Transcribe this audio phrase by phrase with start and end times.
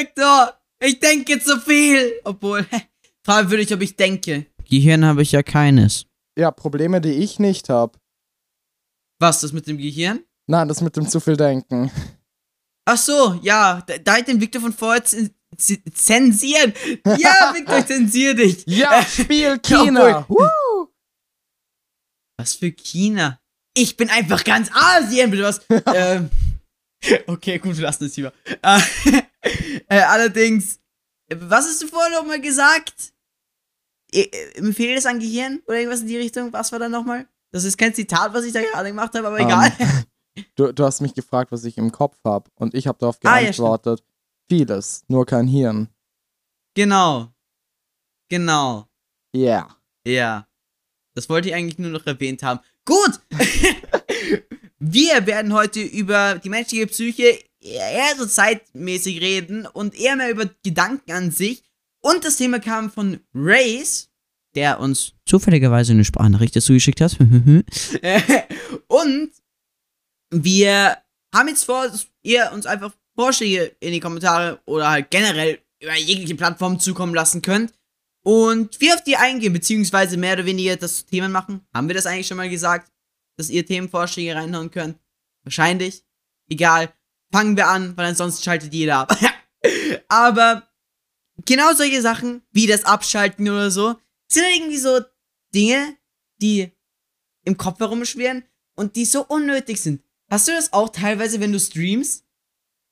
[0.00, 2.20] Victor, ich denke zu viel.
[2.24, 2.66] Obwohl,
[3.26, 4.46] fragen würde ich, ob ich denke.
[4.68, 6.06] Gehirn habe ich ja keines.
[6.38, 7.98] Ja, Probleme, die ich nicht habe.
[9.20, 10.24] Was, das mit dem Gehirn?
[10.46, 11.90] Nein, das mit dem zu viel Denken.
[12.86, 16.72] Ach so, ja, da, da hat den Victor von vorher zensieren.
[17.18, 18.64] Ja, Victor, zensier dich.
[18.66, 20.24] Ja, Äh, Spiel China.
[20.28, 20.88] Woo!
[22.38, 23.38] Was für China?
[23.76, 25.60] Ich bin einfach ganz Asien, bitte was?
[25.94, 26.30] ähm,
[27.26, 28.32] okay, gut, wir lassen es lieber.
[29.42, 30.80] Äh, allerdings,
[31.34, 33.12] was hast du vorher nochmal gesagt?
[34.12, 34.28] Äh,
[34.60, 36.52] Mir fehlt es an Gehirn oder irgendwas in die Richtung?
[36.52, 37.26] Was war da nochmal?
[37.52, 39.72] Das ist kein Zitat, was ich da gerade gemacht habe, aber Ähm, egal.
[40.54, 42.48] Du, du hast mich gefragt, was ich im Kopf habe.
[42.54, 44.04] Und ich habe darauf Ah, ja, geantwortet.
[44.48, 45.88] Vieles, nur kein Hirn.
[46.74, 47.32] genau.
[48.28, 48.86] Genau.
[49.34, 49.76] Yeah.
[50.06, 50.46] Ja.
[51.14, 52.60] Das wollte ich eigentlich nur noch erwähnt haben.
[52.84, 53.20] Gut!
[54.78, 60.48] Wir werden heute über die menschliche Psyche eher so zeitmäßig reden und eher mehr über
[60.62, 61.62] Gedanken an sich.
[62.00, 64.10] Und das Thema kam von Race,
[64.54, 67.18] der uns zufälligerweise eine Sprachnachricht dazu geschickt hat.
[68.88, 69.30] und
[70.30, 70.96] wir
[71.34, 75.96] haben jetzt vor, dass ihr uns einfach Vorschläge in die Kommentare oder halt generell über
[75.96, 77.72] jegliche Plattform zukommen lassen könnt.
[78.22, 81.66] Und wir auf die eingehen, beziehungsweise mehr oder weniger das Themen machen.
[81.72, 82.90] Haben wir das eigentlich schon mal gesagt?
[83.36, 84.98] Dass ihr Themenvorschläge reinhauen könnt?
[85.42, 86.04] Wahrscheinlich.
[86.48, 86.92] Egal.
[87.32, 89.16] Fangen wir an, weil ansonsten schaltet jeder ab.
[90.08, 90.68] Aber
[91.46, 93.96] genau solche Sachen, wie das Abschalten oder so,
[94.28, 95.00] sind halt irgendwie so
[95.54, 95.96] Dinge,
[96.40, 96.70] die
[97.44, 98.44] im Kopf herumschwirren
[98.76, 100.02] und die so unnötig sind.
[100.30, 102.24] Hast du das auch teilweise, wenn du streamst?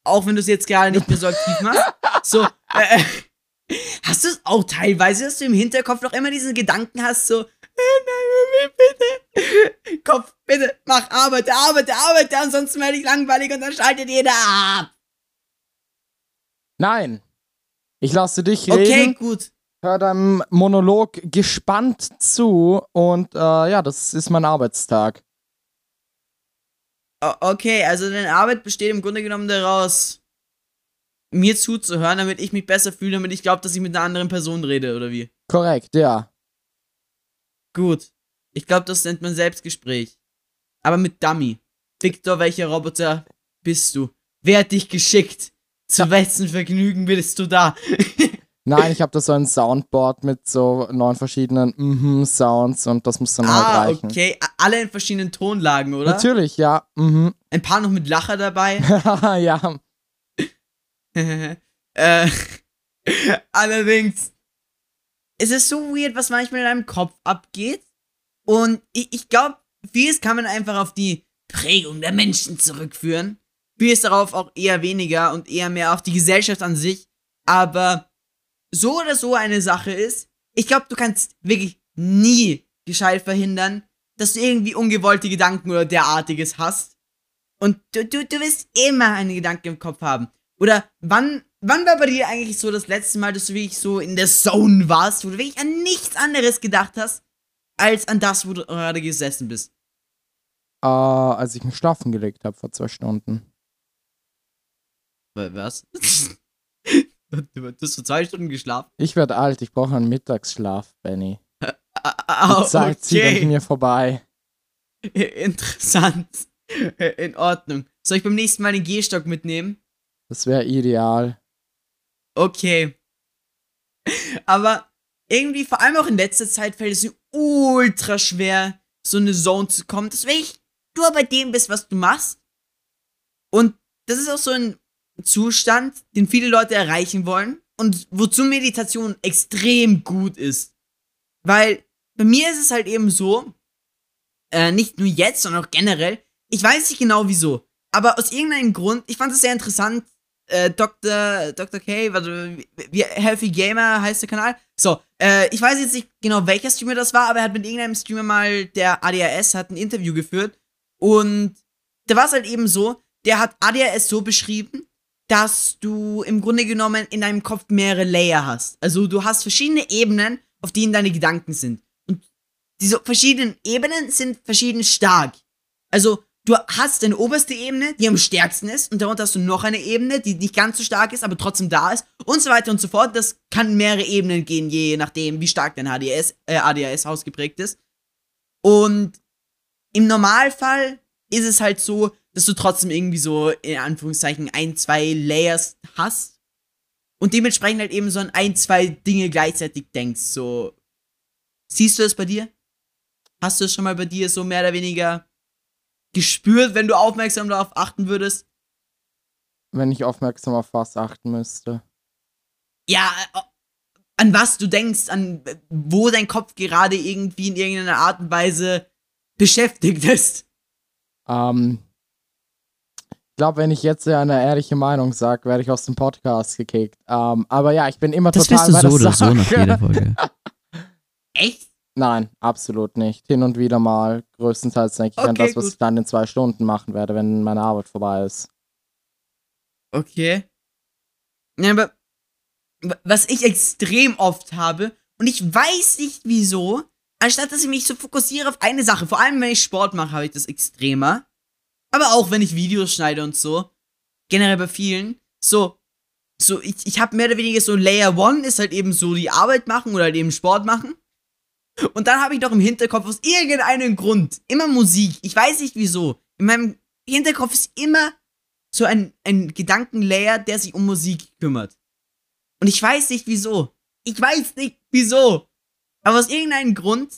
[0.04, 1.82] Auch wenn du es jetzt gerade nicht mehr so aktiv machst?
[2.24, 3.02] So, äh,
[4.02, 7.42] Hast du es auch teilweise, dass du im Hinterkopf noch immer diesen Gedanken hast, so,
[7.42, 7.46] äh,
[8.76, 14.32] bitte, Kopf, bitte, mach, arbeite, arbeite, arbeite, ansonsten werde ich langweilig und dann schaltet jeder
[14.32, 14.94] ab.
[16.80, 17.22] Nein.
[18.00, 19.50] Ich lasse dich Okay, reden, gut.
[19.82, 25.24] hör deinem Monolog gespannt zu und äh, ja, das ist mein Arbeitstag.
[27.24, 30.22] O okay, also deine Arbeit besteht im Grunde genommen daraus,
[31.34, 34.28] mir zuzuhören, damit ich mich besser fühle, damit ich glaube, dass ich mit einer anderen
[34.28, 35.30] Person rede, oder wie?
[35.50, 36.30] Korrekt, ja.
[37.78, 38.10] Gut.
[38.54, 40.18] Ich glaube, das nennt man Selbstgespräch.
[40.82, 41.60] Aber mit Dummy.
[42.02, 43.24] Victor, welcher Roboter
[43.62, 44.10] bist du?
[44.42, 45.52] Wer hat dich geschickt?
[45.86, 47.76] Zu wessen Vergnügen bist du da?
[48.64, 53.20] Nein, ich habe da so ein Soundboard mit so neun verschiedenen mhm Sounds und das
[53.20, 54.10] muss dann ah, halt reichen.
[54.10, 54.36] okay.
[54.56, 56.10] Alle in verschiedenen Tonlagen, oder?
[56.10, 56.88] Natürlich, ja.
[56.96, 57.32] Mhm.
[57.50, 58.78] Ein paar noch mit Lacher dabei.
[59.40, 59.78] ja.
[61.94, 62.28] äh,
[63.52, 64.32] allerdings,
[65.38, 67.82] es ist so weird, was manchmal in deinem Kopf abgeht.
[68.44, 69.56] Und ich, ich glaube,
[69.92, 73.38] vieles kann man einfach auf die Prägung der Menschen zurückführen.
[73.78, 77.08] Vieles darauf auch eher weniger und eher mehr auf die Gesellschaft an sich.
[77.46, 78.10] Aber
[78.74, 83.84] so oder so eine Sache ist, ich glaube, du kannst wirklich nie gescheit verhindern,
[84.16, 86.96] dass du irgendwie ungewollte Gedanken oder derartiges hast.
[87.60, 90.28] Und du, du, du wirst immer einen Gedanken im Kopf haben.
[90.58, 94.00] Oder wann, wann war bei dir eigentlich so das letzte Mal, dass du wirklich so
[94.00, 97.22] in der Zone warst, wo du wirklich an nichts anderes gedacht hast,
[97.78, 99.72] als an das, wo du gerade gesessen bist?
[100.84, 103.52] Äh, als ich mich schlafen gelegt habe vor zwei Stunden.
[105.36, 105.86] Wa- Was?
[107.30, 108.90] du hast vor zwei Stunden geschlafen?
[108.96, 111.40] Ich werde alt, ich brauche einen Mittagsschlaf, Benny.
[111.62, 113.46] Die Zeit zieht an okay.
[113.46, 114.26] mir vorbei.
[115.12, 116.48] Interessant.
[117.16, 117.88] In Ordnung.
[118.06, 119.82] Soll ich beim nächsten Mal den Gehstock mitnehmen?
[120.28, 121.40] Das wäre ideal.
[122.38, 122.94] Okay.
[124.46, 124.88] Aber
[125.28, 129.66] irgendwie, vor allem auch in letzter Zeit, fällt es mir ultra schwer, so eine Zone
[129.66, 130.60] zu kommen, dass wirklich
[130.94, 132.40] du bei dem bist, was du machst.
[133.50, 133.74] Und
[134.06, 134.78] das ist auch so ein
[135.22, 140.76] Zustand, den viele Leute erreichen wollen und wozu Meditation extrem gut ist.
[141.44, 141.84] Weil
[142.14, 143.52] bei mir ist es halt eben so,
[144.52, 148.72] äh, nicht nur jetzt, sondern auch generell, ich weiß nicht genau wieso, aber aus irgendeinem
[148.72, 150.04] Grund, ich fand es sehr interessant,
[150.48, 151.52] äh, Dr.
[151.52, 151.80] Dr.
[151.80, 154.56] K, warte, wie, wie Healthy Gamer heißt der Kanal.
[154.76, 157.64] So, äh, ich weiß jetzt nicht genau, welcher Streamer das war, aber er hat mit
[157.64, 160.58] irgendeinem Streamer mal, der ADHS hat ein Interview geführt.
[161.00, 161.54] Und
[162.06, 164.88] da war es halt eben so, der hat ADHS so beschrieben,
[165.28, 168.78] dass du im Grunde genommen in deinem Kopf mehrere Layer hast.
[168.80, 171.82] Also du hast verschiedene Ebenen, auf denen deine Gedanken sind.
[172.08, 172.24] Und
[172.80, 175.34] diese verschiedenen Ebenen sind verschieden stark.
[175.90, 179.64] Also du hast eine oberste Ebene, die am stärksten ist, und darunter hast du noch
[179.64, 182.70] eine Ebene, die nicht ganz so stark ist, aber trotzdem da ist, und so weiter
[182.70, 183.14] und so fort.
[183.14, 187.78] Das kann mehrere Ebenen gehen, je nachdem, wie stark dein HDS, äh, ADHS ausgeprägt ist.
[188.62, 189.20] Und
[189.92, 190.98] im Normalfall
[191.30, 196.36] ist es halt so, dass du trotzdem irgendwie so, in Anführungszeichen, ein, zwei Layers hast.
[197.20, 200.20] und dementsprechend halt eben so an ein, zwei Dinge gleichzeitig denkst.
[200.20, 200.72] So,
[201.70, 202.48] siehst du das bei dir?
[203.42, 205.27] Hast du es schon mal bei dir so mehr oder weniger
[206.14, 208.46] gespürt, wenn du aufmerksam darauf achten würdest?
[209.72, 211.82] Wenn ich aufmerksam auf was achten müsste.
[212.88, 213.40] Ja, äh,
[214.16, 218.90] an was du denkst, an wo dein Kopf gerade irgendwie in irgendeiner Art und Weise
[219.38, 220.46] beschäftigt ist.
[221.28, 221.78] Ähm,
[223.12, 226.98] ich glaube, wenn ich jetzt eine ehrliche Meinung sage, werde ich aus dem Podcast gekickt.
[227.06, 229.24] Ähm, aber ja, ich bin immer Das total wirst du bei so der oder so
[229.34, 229.60] nach Sache.
[229.60, 230.16] jeder Folge.
[231.34, 231.67] Echt?
[231.98, 233.26] Nein, absolut nicht.
[233.26, 234.22] Hin und wieder mal.
[234.36, 235.72] Größtenteils denke ich an Okay, das, was gut.
[235.72, 238.48] ich dann in zwei Stunden machen werde, wenn meine Arbeit vorbei ist.
[239.92, 240.44] Okay.
[241.60, 241.92] Ja, aber
[243.02, 246.84] was ich extrem oft habe, und ich weiß nicht wieso,
[247.20, 250.12] anstatt dass ich mich so fokussiere auf eine Sache, vor allem wenn ich Sport mache,
[250.12, 251.26] habe ich das extremer.
[251.92, 253.70] Aber auch wenn ich Videos schneide und so,
[254.30, 255.80] generell bei vielen, so,
[256.40, 259.30] so, ich, ich habe mehr oder weniger so Layer One ist halt eben so die
[259.30, 260.94] Arbeit machen oder halt eben Sport machen.
[261.94, 265.18] Und dann habe ich noch im Hinterkopf aus irgendeinem Grund immer Musik.
[265.22, 266.20] Ich weiß nicht wieso.
[266.38, 266.78] In meinem
[267.08, 268.12] Hinterkopf ist immer
[268.74, 271.76] so ein, ein Gedankenlayer, der sich um Musik kümmert.
[272.60, 273.74] Und ich weiß nicht wieso.
[274.04, 275.48] Ich weiß nicht wieso.
[276.04, 277.14] Aber aus irgendeinem Grund,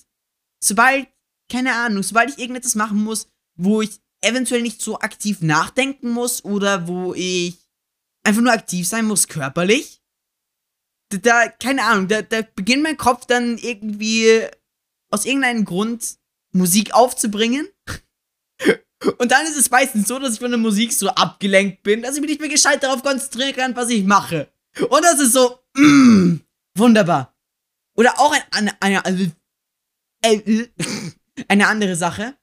[0.63, 1.09] sobald,
[1.51, 6.45] keine Ahnung, sobald ich irgendetwas machen muss, wo ich eventuell nicht so aktiv nachdenken muss
[6.45, 7.59] oder wo ich
[8.23, 10.00] einfach nur aktiv sein muss körperlich,
[11.11, 14.47] da, keine Ahnung, da, da beginnt mein Kopf dann irgendwie
[15.11, 16.17] aus irgendeinem Grund
[16.53, 17.69] Musik aufzubringen.
[19.19, 22.15] Und dann ist es meistens so, dass ich von der Musik so abgelenkt bin, dass
[22.15, 24.53] ich mich nicht mehr gescheit darauf konzentrieren kann, was ich mache.
[24.79, 26.37] Und das ist so, mm,
[26.77, 27.35] wunderbar.
[27.97, 29.33] Oder auch ein, eine, eine,
[30.23, 30.67] äh,
[31.49, 32.37] eine andere Sache,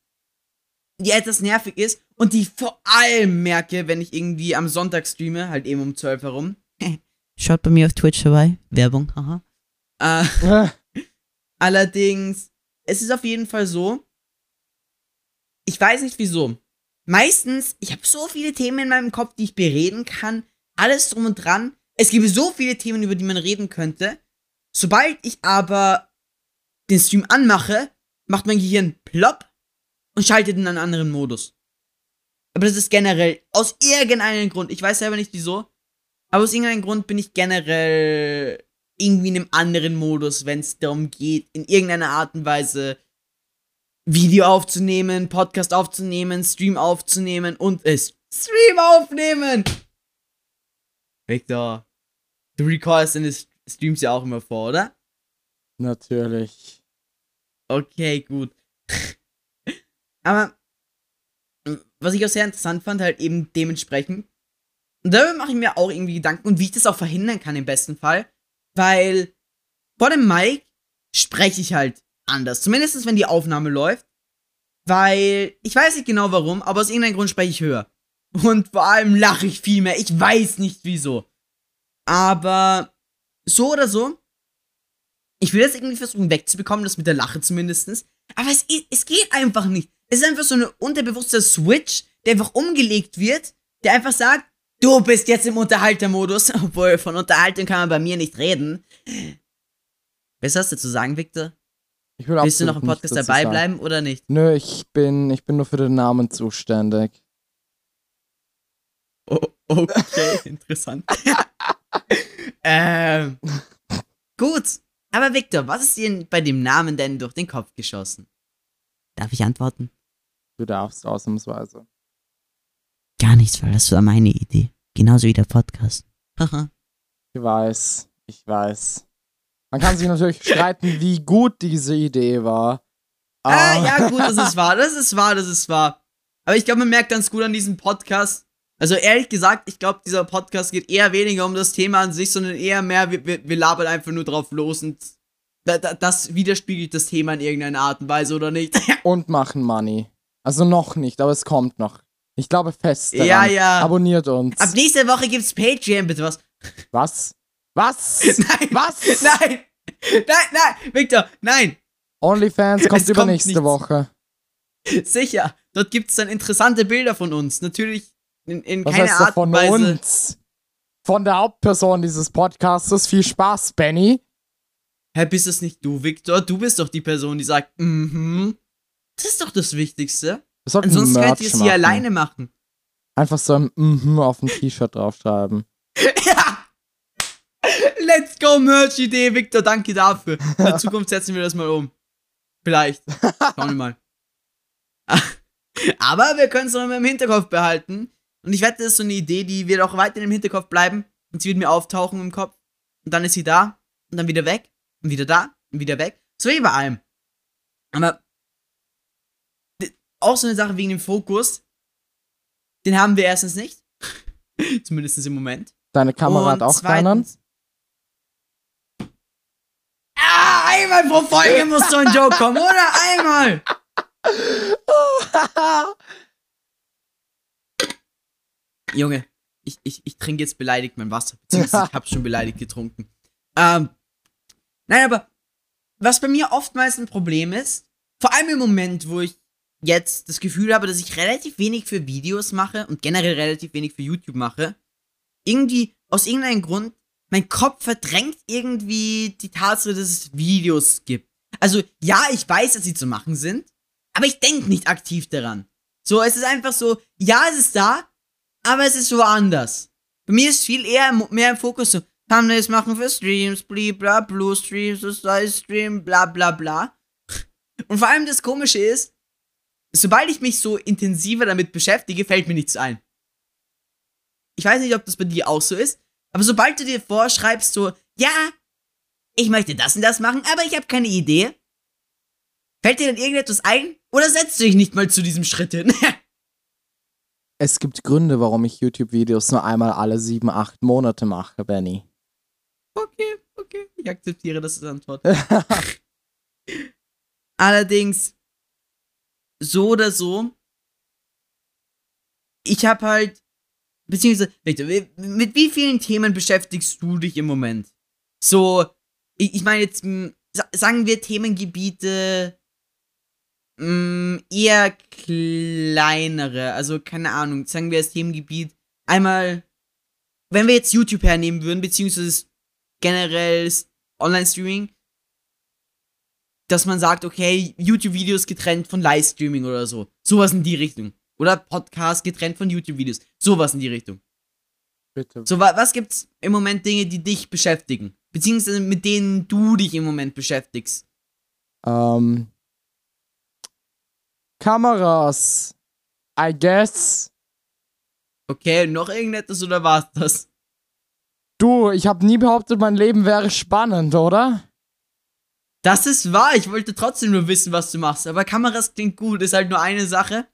[0.99, 5.07] die etwas nervig ist und die ich vor allem merke, wenn ich irgendwie am Sonntag
[5.07, 6.55] streame, halt eben um 12 herum.
[7.39, 8.57] Schaut bei mir auf Twitch vorbei.
[8.71, 9.43] Werbung, haha.
[9.99, 10.69] Äh,
[11.59, 12.51] Allerdings,
[12.83, 14.07] es ist auf jeden Fall so,
[15.65, 16.57] ich weiß nicht wieso.
[17.05, 20.43] Meistens, ich habe so viele Themen in meinem Kopf, die ich bereden kann,
[20.75, 21.75] alles drum und dran.
[21.95, 24.19] Es gibt so viele Themen, über die man reden könnte.
[24.75, 26.09] Sobald ich aber
[26.89, 27.91] den Stream anmache,
[28.27, 29.49] macht mein Gehirn plopp
[30.15, 31.55] und schaltet in einen anderen Modus.
[32.55, 35.71] Aber das ist generell aus irgendeinem Grund, ich weiß selber nicht wieso,
[36.29, 38.63] aber aus irgendeinem Grund bin ich generell
[38.99, 42.97] irgendwie in einem anderen Modus, wenn es darum geht, in irgendeiner Art und Weise
[44.05, 49.63] Video aufzunehmen, Podcast aufzunehmen, Stream aufzunehmen und es Stream aufnehmen.
[51.27, 51.85] Victor,
[52.55, 54.95] du recordest deine St- Streams ja auch immer vor, oder?
[55.79, 56.83] natürlich.
[57.69, 58.55] Okay, gut.
[60.23, 60.57] Aber
[61.99, 64.25] was ich auch sehr interessant fand, halt eben dementsprechend.
[65.07, 67.55] Und darüber mache ich mir auch irgendwie Gedanken und wie ich das auch verhindern kann
[67.55, 68.29] im besten Fall.
[68.75, 69.33] Weil
[69.97, 70.67] vor dem Mic
[71.15, 72.59] spreche ich halt anders.
[72.59, 74.05] Zumindest wenn die Aufnahme läuft.
[74.85, 77.89] Weil ich weiß nicht genau warum, aber aus irgendeinem Grund spreche ich höher.
[78.43, 79.97] Und vor allem lache ich viel mehr.
[79.97, 81.23] Ich weiß nicht wieso.
[82.05, 82.93] Aber
[83.45, 84.21] so oder so,
[85.39, 88.03] ich will das irgendwie versuchen wegzubekommen, das mit der Lache zumindestens.
[88.35, 89.89] Aber es, es geht einfach nicht.
[90.09, 93.55] Es ist einfach so eine unterbewusste Switch, der einfach umgelegt wird,
[93.85, 94.43] der einfach sagt,
[94.81, 96.53] du bist jetzt im Unterhaltermodus.
[96.63, 98.85] Obwohl, von Unterhaltung kann man bei mir nicht reden.
[100.41, 101.53] Was hast du zu sagen, Victor?
[102.19, 103.49] Ich will Willst du noch im Podcast dabei sagen.
[103.51, 104.27] bleiben oder nicht?
[104.27, 107.23] Nö, ich bin, ich bin nur für den Namen zuständig.
[109.29, 111.05] Oh, okay, interessant.
[112.63, 113.37] ähm,
[114.37, 114.79] gut.
[115.11, 118.27] Aber Victor, was ist dir bei dem Namen denn durch den Kopf geschossen?
[119.15, 119.91] Darf ich antworten?
[120.57, 121.85] Du darfst ausnahmsweise.
[123.19, 124.71] Gar nichts, weil das war meine Idee.
[124.95, 126.05] Genauso wie der Podcast.
[126.39, 126.69] Haha.
[127.33, 129.05] Ich weiß, ich weiß.
[129.71, 132.83] Man kann sich natürlich streiten, wie gut diese Idee war.
[133.43, 136.01] Ah, ja, gut, das ist wahr, das ist wahr, das ist wahr.
[136.45, 138.45] Aber ich glaube, man merkt ganz gut an diesem Podcast.
[138.79, 142.31] Also ehrlich gesagt, ich glaube, dieser Podcast geht eher weniger um das Thema an sich,
[142.31, 144.97] sondern eher mehr, wir, wir, wir labern einfach nur drauf los und
[145.65, 148.75] da, da, das widerspiegelt das Thema in irgendeiner Art und Weise oder nicht.
[149.03, 150.07] Und machen Money.
[150.43, 152.01] Also noch nicht, aber es kommt noch.
[152.39, 153.27] Ich glaube fest daran.
[153.27, 153.79] Ja, ja.
[153.81, 154.59] Abonniert uns.
[154.59, 156.39] Ab nächster Woche gibt's Patreon, bitte was?
[156.91, 157.31] Was?
[157.73, 158.21] Was?
[158.37, 158.69] Nein!
[158.71, 159.21] Was?
[159.21, 159.59] Nein!
[160.11, 160.93] Nein, nein!
[160.93, 161.77] Victor, nein!
[162.21, 163.63] OnlyFans kommt Es kommt übernächste nichts.
[163.63, 164.09] Woche.
[165.03, 165.55] Sicher!
[165.73, 167.61] Dort gibt's dann interessante Bilder von uns.
[167.61, 168.13] Natürlich
[168.45, 169.73] in, in Was keiner heißt Art von Weise.
[169.73, 170.37] uns?
[171.05, 173.07] Von der Hauptperson dieses Podcastes.
[173.07, 174.21] Viel Spaß, Benny.
[175.15, 176.41] Hä, bist es nicht du, Victor?
[176.41, 178.57] Du bist doch die Person, die sagt, mhm.
[179.15, 180.43] Das ist doch das Wichtigste.
[180.75, 182.51] Ansonsten könnt ihr es hier alleine machen.
[183.15, 185.65] Einfach so ein Mhm auf dem T-Shirt draufschreiben.
[186.25, 186.57] ja!
[188.07, 190.37] let's go, Merch-Idee, Victor, danke dafür.
[190.57, 191.91] In der Zukunft setzen wir das mal um.
[192.63, 193.03] Vielleicht.
[193.55, 193.97] Schauen wir mal.
[195.99, 198.11] Aber wir können es noch immer im Hinterkopf behalten.
[198.43, 201.05] Und ich wette, das ist so eine Idee, die wird auch weiter im Hinterkopf bleiben.
[201.31, 202.57] Und sie wird mir auftauchen im Kopf.
[203.05, 203.79] Und dann ist sie da.
[204.11, 204.71] Und dann wieder weg.
[205.03, 205.53] Und wieder da.
[205.71, 206.21] Und wieder weg.
[206.41, 206.99] So wie bei allem.
[207.91, 208.21] Aber
[210.19, 211.63] auch so eine Sache wegen dem Fokus.
[212.85, 213.83] Den haben wir erstens nicht.
[214.83, 215.73] Zumindest im Moment.
[215.93, 217.25] Deine Kamera hat auch keinen.
[220.17, 222.93] Ah, einmal pro Folge muss so ein Joke kommen, oder?
[223.01, 223.63] Einmal!
[228.93, 229.25] Junge,
[229.63, 231.37] ich, ich, ich trinke jetzt beleidigt mein Wasser.
[231.41, 233.09] Beziehungsweise ich habe schon beleidigt getrunken.
[233.57, 233.89] Ähm,
[234.87, 235.29] nein, aber
[235.99, 237.85] was bei mir oftmals ein Problem ist,
[238.21, 239.39] vor allem im Moment, wo ich
[239.81, 243.93] jetzt das Gefühl habe, dass ich relativ wenig für Videos mache und generell relativ wenig
[243.93, 244.75] für YouTube mache,
[245.45, 246.93] irgendwie aus irgendeinem Grund,
[247.29, 251.29] mein Kopf verdrängt irgendwie die Tatsache, dass es Videos gibt.
[251.59, 253.69] Also ja, ich weiß, dass sie zu machen sind,
[254.13, 255.67] aber ich denke nicht aktiv daran.
[256.07, 258.09] So, es ist einfach so, ja, es ist da,
[258.63, 259.89] aber es ist woanders.
[260.25, 264.55] Bei mir ist viel eher mehr im Fokus so, Thumbnails machen für Streams, bla bla,
[264.55, 265.01] Streams,
[265.57, 266.97] Stream, bla bla bla.
[267.87, 269.13] Und vor allem das Komische ist,
[269.97, 273.01] sobald ich mich so intensiver damit beschäftige, fällt mir nichts ein.
[274.57, 275.99] Ich weiß nicht, ob das bei dir auch so ist,
[276.33, 278.49] aber sobald du dir vorschreibst, so, ja,
[279.35, 281.53] ich möchte das und das machen, aber ich habe keine Idee,
[282.83, 285.93] fällt dir dann irgendetwas ein oder setzt du dich nicht mal zu diesem Schritt hin?
[287.59, 292.03] es gibt Gründe, warum ich YouTube-Videos nur einmal alle sieben, acht Monate mache, Benny.
[292.95, 295.23] Okay, okay, ich akzeptiere das als Antwort.
[297.59, 298.36] Allerdings,
[299.61, 300.51] so oder so,
[302.65, 303.43] ich habe halt,
[304.09, 307.87] beziehungsweise, mit wie vielen Themen beschäftigst du dich im Moment?
[308.43, 308.85] So,
[309.37, 310.03] ich, ich meine jetzt,
[310.75, 312.59] sagen wir Themengebiete,
[313.79, 318.75] mh, eher kleinere, also keine Ahnung, sagen wir das Themengebiet,
[319.07, 319.63] einmal,
[320.51, 322.45] wenn wir jetzt YouTube hernehmen würden, beziehungsweise
[323.01, 323.71] generell
[324.21, 324.89] Online-Streaming,
[326.67, 330.07] dass man sagt, okay, YouTube-Videos getrennt von Livestreaming oder so.
[330.23, 331.13] Sowas in die Richtung.
[331.39, 333.19] Oder Podcast getrennt von YouTube-Videos.
[333.37, 334.19] Sowas in die Richtung.
[335.13, 335.43] Bitte.
[335.45, 338.15] So, wa was gibt's im Moment Dinge, die dich beschäftigen?
[338.31, 341.07] Beziehungsweise mit denen du dich im Moment beschäftigst?
[341.85, 342.47] Ähm.
[344.59, 345.73] Kameras.
[346.39, 347.31] I guess.
[348.47, 350.49] Okay, noch irgendetwas oder war's das?
[351.57, 354.66] Du, ich habe nie behauptet, mein Leben wäre spannend, oder?
[355.87, 356.53] Das ist wahr.
[356.53, 358.27] Ich wollte trotzdem nur wissen, was du machst.
[358.27, 360.45] Aber Kameras klingt gut, ist halt nur eine Sache.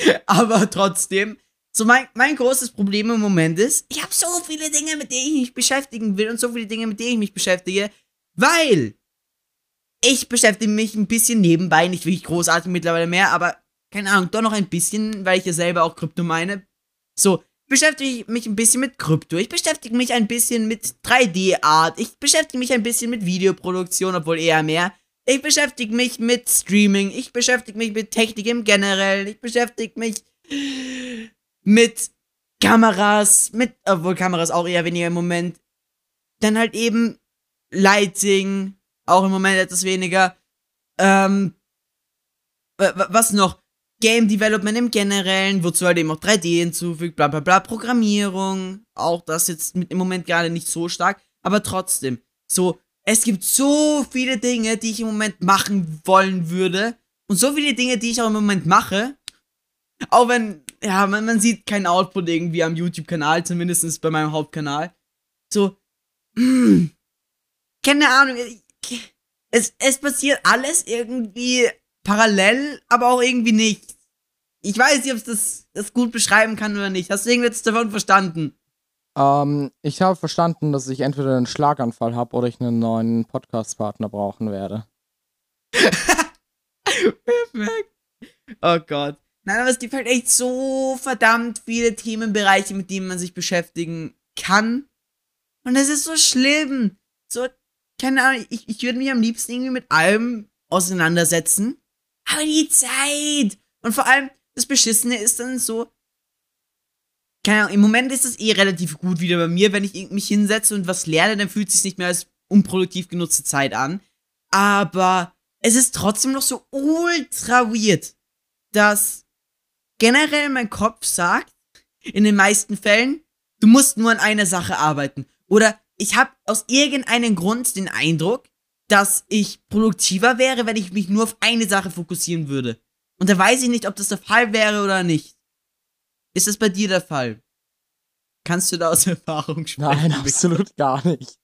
[0.26, 1.38] Aber trotzdem.
[1.72, 5.28] So, mein, mein großes Problem im Moment ist, ich habe so viele Dinge, mit denen
[5.28, 7.92] ich mich beschäftigen will und so viele Dinge, mit denen ich mich beschäftige,
[8.36, 8.96] weil
[10.04, 13.58] ich beschäftige mich ein bisschen nebenbei, nicht wirklich großartig mittlerweile mehr, aber
[13.92, 16.66] keine Ahnung, doch noch ein bisschen, weil ich ja selber auch Krypto meine.
[17.16, 21.98] So, beschäftige ich mich ein bisschen mit Krypto, ich beschäftige mich ein bisschen mit 3D-Art,
[22.00, 24.92] ich beschäftige mich ein bisschen mit Videoproduktion, obwohl eher mehr.
[25.26, 30.24] Ich beschäftige mich mit Streaming, ich beschäftige mich mit Technik im Generellen, ich beschäftige mich
[31.62, 32.10] mit
[32.62, 35.60] Kameras, mit, obwohl Kameras auch eher weniger im Moment.
[36.40, 37.18] Dann halt eben
[37.70, 40.36] Lighting, auch im Moment etwas weniger.
[40.98, 41.54] Ähm,
[42.78, 43.62] was noch?
[44.00, 49.22] Game Development im Generellen, wozu halt eben auch 3D hinzufügt, bla bla bla, Programmierung, auch
[49.22, 54.06] das jetzt mit, im Moment gerade nicht so stark, aber trotzdem, so, es gibt so
[54.10, 56.96] viele Dinge, die ich im Moment machen wollen würde
[57.28, 59.16] und so viele Dinge, die ich auch im Moment mache,
[60.10, 64.94] auch wenn, ja, man, man sieht keinen Output irgendwie am YouTube-Kanal, zumindest bei meinem Hauptkanal,
[65.52, 65.76] so,
[66.36, 66.86] mm,
[67.84, 68.36] keine Ahnung,
[69.50, 71.68] es, es passiert alles irgendwie
[72.08, 73.94] parallel, aber auch irgendwie nicht.
[74.62, 77.10] Ich weiß nicht, ob ich das, das gut beschreiben kann oder nicht.
[77.10, 78.58] Hast du irgendwas davon verstanden?
[79.14, 84.08] Ähm, ich habe verstanden, dass ich entweder einen Schlaganfall habe oder ich einen neuen Podcast-Partner
[84.08, 84.86] brauchen werde.
[85.74, 87.92] Perfekt.
[88.62, 89.18] Oh Gott.
[89.44, 94.14] Nein, aber es gibt halt echt so verdammt viele Themenbereiche, mit denen man sich beschäftigen
[94.34, 94.88] kann.
[95.64, 96.96] Und es ist so schlimm.
[97.30, 97.46] So,
[98.00, 101.76] keine Ahnung, ich, ich würde mich am liebsten irgendwie mit allem auseinandersetzen.
[102.30, 103.58] Aber die Zeit!
[103.82, 105.90] Und vor allem, das Beschissene ist dann so,
[107.44, 110.28] keine Ahnung, im Moment ist es eh relativ gut wieder bei mir, wenn ich mich
[110.28, 114.00] hinsetze und was lerne, dann fühlt es sich nicht mehr als unproduktiv genutzte Zeit an.
[114.50, 118.14] Aber es ist trotzdem noch so ultra weird,
[118.72, 119.24] dass
[119.98, 121.54] generell mein Kopf sagt,
[122.02, 123.22] in den meisten Fällen,
[123.60, 125.26] du musst nur an einer Sache arbeiten.
[125.46, 128.48] Oder ich habe aus irgendeinem Grund den Eindruck,
[128.88, 132.80] dass ich produktiver wäre, wenn ich mich nur auf eine Sache fokussieren würde.
[133.20, 135.36] Und da weiß ich nicht, ob das der Fall wäre oder nicht.
[136.34, 137.42] Ist das bei dir der Fall?
[138.44, 139.90] Kannst du da aus Erfahrung sprechen?
[139.90, 141.38] Nein, absolut gar nicht.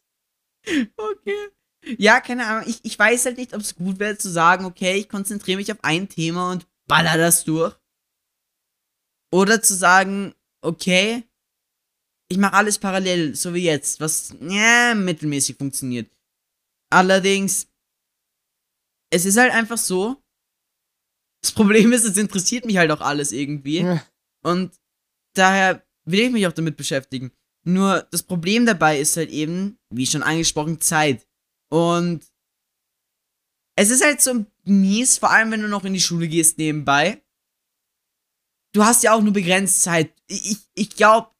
[0.96, 1.48] Okay.
[1.98, 2.64] Ja, keine Ahnung.
[2.66, 5.70] Ich, ich weiß halt nicht, ob es gut wäre zu sagen, okay, ich konzentriere mich
[5.70, 7.74] auf ein Thema und baller das durch.
[9.30, 11.24] Oder zu sagen, okay,
[12.28, 16.13] ich mache alles parallel, so wie jetzt, was ja, mittelmäßig funktioniert.
[16.90, 17.68] Allerdings,
[19.10, 20.22] es ist halt einfach so.
[21.42, 23.80] Das Problem ist, es interessiert mich halt auch alles irgendwie.
[23.80, 24.04] Ja.
[24.42, 24.72] Und
[25.34, 27.32] daher will ich mich auch damit beschäftigen.
[27.66, 31.26] Nur das Problem dabei ist halt eben, wie schon angesprochen, Zeit.
[31.70, 32.24] Und
[33.76, 37.22] es ist halt so mies, vor allem wenn du noch in die Schule gehst nebenbei.
[38.72, 40.12] Du hast ja auch nur begrenzt Zeit.
[40.26, 41.30] Ich, ich glaube,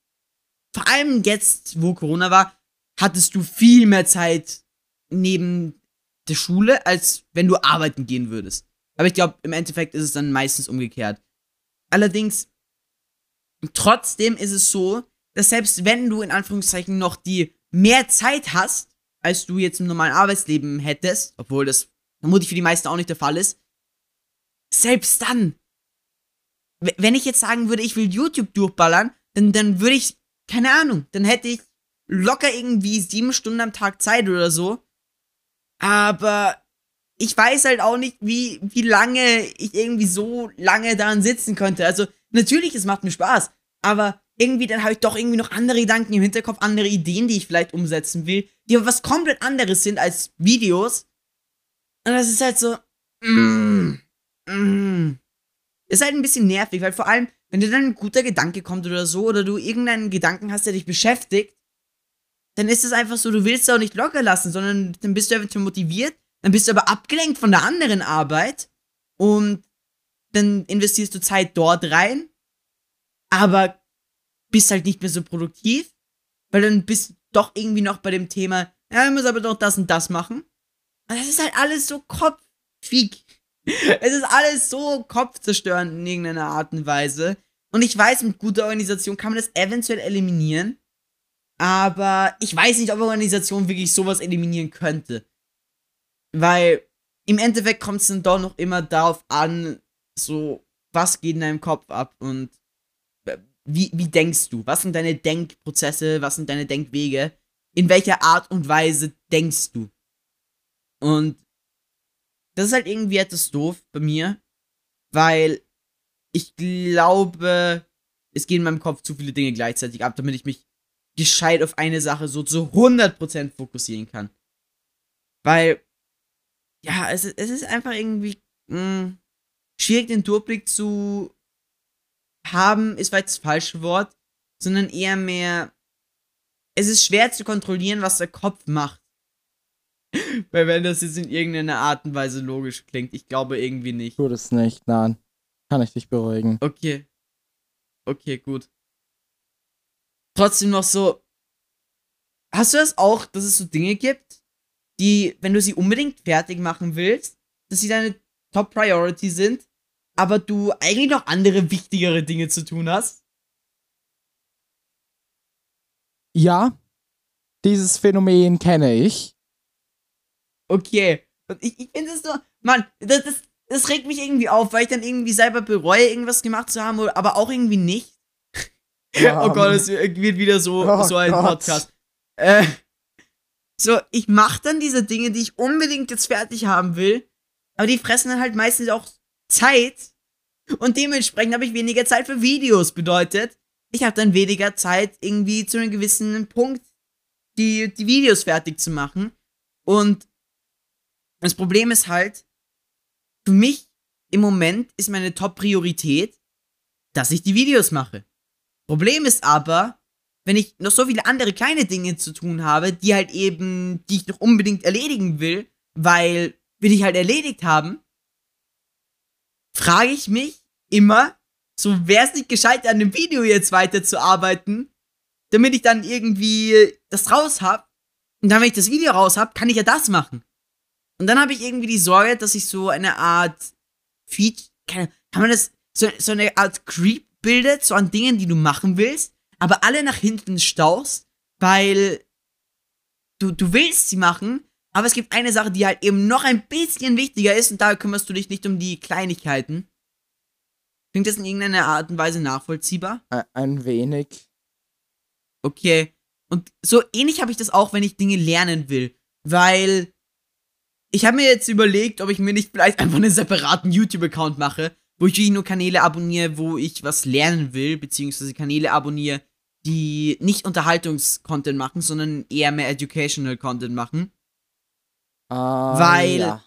[0.74, 2.58] vor allem jetzt, wo Corona war,
[2.98, 4.63] hattest du viel mehr Zeit
[5.10, 5.80] neben
[6.28, 8.66] der Schule, als wenn du arbeiten gehen würdest.
[8.96, 11.20] Aber ich glaube, im Endeffekt ist es dann meistens umgekehrt.
[11.90, 12.48] Allerdings,
[13.74, 18.94] trotzdem ist es so, dass selbst wenn du in Anführungszeichen noch die mehr Zeit hast,
[19.20, 21.88] als du jetzt im normalen Arbeitsleben hättest, obwohl das
[22.20, 23.60] vermutlich für die meisten auch nicht der Fall ist,
[24.72, 25.54] selbst dann,
[26.80, 30.18] wenn ich jetzt sagen würde, ich will YouTube durchballern, dann, dann würde ich,
[30.48, 31.60] keine Ahnung, dann hätte ich
[32.06, 34.83] locker irgendwie sieben Stunden am Tag Zeit oder so.
[35.84, 36.56] Aber
[37.18, 41.84] ich weiß halt auch nicht, wie, wie lange ich irgendwie so lange daran sitzen könnte.
[41.84, 43.50] Also, natürlich, es macht mir Spaß.
[43.82, 47.36] Aber irgendwie, dann habe ich doch irgendwie noch andere Gedanken im Hinterkopf, andere Ideen, die
[47.36, 51.06] ich vielleicht umsetzen will, die aber was komplett anderes sind als Videos.
[52.06, 52.78] Und das ist halt so,
[53.22, 53.98] mm,
[54.48, 55.18] mm.
[55.88, 58.86] Ist halt ein bisschen nervig, weil vor allem, wenn dir dann ein guter Gedanke kommt
[58.86, 61.54] oder so, oder du irgendeinen Gedanken hast, der dich beschäftigt,
[62.54, 65.30] dann ist es einfach so, du willst es auch nicht locker lassen, sondern dann bist
[65.30, 68.68] du eventuell motiviert, dann bist du aber abgelenkt von der anderen Arbeit
[69.18, 69.64] und
[70.32, 72.28] dann investierst du Zeit dort rein,
[73.30, 73.80] aber
[74.50, 75.92] bist halt nicht mehr so produktiv,
[76.50, 79.56] weil dann bist du doch irgendwie noch bei dem Thema, ja, ich muss aber doch
[79.56, 80.44] das und das machen.
[81.10, 83.24] Und das ist halt alles so kopfig.
[84.00, 87.38] Es ist alles so kopfzerstörend in irgendeiner Art und Weise.
[87.72, 90.78] Und ich weiß, mit guter Organisation kann man das eventuell eliminieren.
[91.58, 95.24] Aber ich weiß nicht, ob Organisation wirklich sowas eliminieren könnte.
[96.32, 96.82] Weil
[97.26, 99.80] im Endeffekt kommt es dann doch noch immer darauf an,
[100.18, 102.50] so, was geht in deinem Kopf ab und
[103.26, 104.66] äh, wie, wie denkst du?
[104.66, 106.20] Was sind deine Denkprozesse?
[106.20, 107.32] Was sind deine Denkwege?
[107.76, 109.90] In welcher Art und Weise denkst du?
[111.00, 111.36] Und
[112.56, 114.40] das ist halt irgendwie etwas doof bei mir,
[115.12, 115.60] weil
[116.32, 117.86] ich glaube,
[118.32, 120.66] es gehen in meinem Kopf zu viele Dinge gleichzeitig ab, damit ich mich
[121.16, 124.30] gescheit auf eine Sache so zu 100% fokussieren kann.
[125.44, 125.80] Weil,
[126.84, 128.38] ja, es, ist- es ist einfach irgendwie
[128.70, 129.16] mh,
[129.80, 131.34] schwierig, den Durchblick zu
[132.46, 134.16] haben, ist vielleicht das falsche Wort,
[134.62, 135.72] sondern eher mehr,
[136.76, 139.02] es ist schwer zu kontrollieren, was der Kopf macht.
[140.50, 144.16] Weil wenn das jetzt in irgendeiner Art und Weise logisch klingt, ich glaube irgendwie nicht.
[144.16, 145.18] Tu das nicht, nein.
[145.70, 146.58] Kann ich dich beruhigen.
[146.60, 147.06] Okay.
[148.06, 148.70] Okay, gut.
[150.36, 151.24] Trotzdem noch so.
[152.54, 154.42] Hast du das auch, dass es so Dinge gibt,
[155.00, 158.20] die, wenn du sie unbedingt fertig machen willst, dass sie deine
[158.52, 159.68] Top Priority sind,
[160.16, 163.24] aber du eigentlich noch andere wichtigere Dinge zu tun hast?
[166.36, 166.78] Ja,
[167.64, 169.36] dieses Phänomen kenne ich.
[170.68, 171.26] Okay.
[171.48, 174.82] Und ich, ich finde es so, Mann, das, das, das regt mich irgendwie auf, weil
[174.82, 178.13] ich dann irgendwie selber bereue, irgendwas gemacht zu haben, aber auch irgendwie nicht.
[179.16, 181.58] Oh Gott, es wird wieder so, Oh so ein Gott.
[181.60, 181.92] Podcast.
[182.36, 182.66] Äh,
[183.80, 187.28] so, ich mache dann diese Dinge, die ich unbedingt jetzt fertig haben will,
[187.76, 189.06] aber die fressen dann halt meistens auch
[189.50, 190.12] Zeit
[190.78, 192.92] und dementsprechend habe ich weniger Zeit für Videos.
[192.92, 193.58] Bedeutet,
[193.92, 196.84] ich habe dann weniger Zeit, irgendwie zu einem gewissen Punkt
[197.58, 199.32] die, die Videos fertig zu machen.
[199.86, 200.28] Und
[201.40, 202.44] das Problem ist halt,
[203.46, 203.88] für mich
[204.32, 206.40] im Moment ist meine Top-Priorität,
[207.14, 208.24] dass ich die Videos mache.
[208.86, 209.98] Problem ist aber,
[210.44, 214.16] wenn ich noch so viele andere kleine Dinge zu tun habe, die halt eben, die
[214.16, 218.00] ich noch unbedingt erledigen will, weil will ich halt erledigt haben,
[219.74, 221.36] frage ich mich immer,
[221.78, 224.90] so wäre es nicht gescheit, an dem Video jetzt weiterzuarbeiten,
[225.50, 227.90] damit ich dann irgendwie das raus hab.
[228.42, 230.44] Und dann, wenn ich das Video raus hab, kann ich ja das machen.
[231.18, 233.72] Und dann habe ich irgendwie die Sorge, dass ich so eine Art
[234.26, 238.46] Feed, keine, kann man das, so, so eine Art Creep bildet, so an Dingen, die
[238.46, 241.28] du machen willst, aber alle nach hinten staust,
[241.60, 242.24] weil
[243.38, 246.66] du, du willst sie machen, aber es gibt eine Sache, die halt eben noch ein
[246.66, 249.88] bisschen wichtiger ist und da kümmerst du dich nicht um die Kleinigkeiten.
[251.12, 253.24] Klingt das in irgendeiner Art und Weise nachvollziehbar?
[253.28, 254.48] Ein, ein wenig.
[255.62, 256.14] Okay.
[256.50, 259.16] Und so ähnlich habe ich das auch, wenn ich Dinge lernen will.
[259.46, 260.12] Weil
[261.12, 264.96] ich habe mir jetzt überlegt, ob ich mir nicht vielleicht einfach einen separaten YouTube-Account mache,
[265.18, 269.40] wo ich wirklich nur Kanäle abonniere, wo ich was lernen will, beziehungsweise Kanäle abonniere,
[269.86, 274.32] die nicht Unterhaltungskontent machen, sondern eher mehr Educational Content machen.
[275.50, 276.64] Ah, Weil- Ja.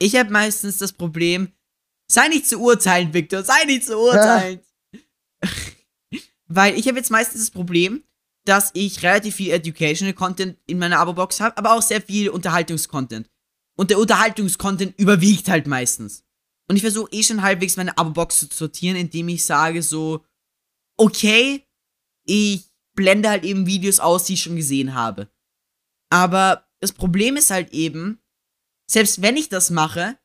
[0.00, 1.52] Ich habe meistens das Problem,
[2.10, 4.60] sei nicht zu urteilen, Victor, sei nicht zu urteilen.
[6.48, 8.02] Weil ich habe jetzt meistens das Problem,
[8.44, 13.30] dass ich relativ viel Educational Content in meiner Abo-Box habe, aber auch sehr viel Unterhaltungscontent.
[13.76, 16.24] Und der Unterhaltungscontent überwiegt halt meistens.
[16.72, 20.24] Und ich versuche eh schon halbwegs meine Abo-Box zu sortieren, indem ich sage so,
[20.96, 21.68] okay,
[22.24, 22.64] ich
[22.96, 25.30] blende halt eben Videos aus, die ich schon gesehen habe.
[26.08, 28.22] Aber das Problem ist halt eben,
[28.90, 30.18] selbst wenn ich das mache,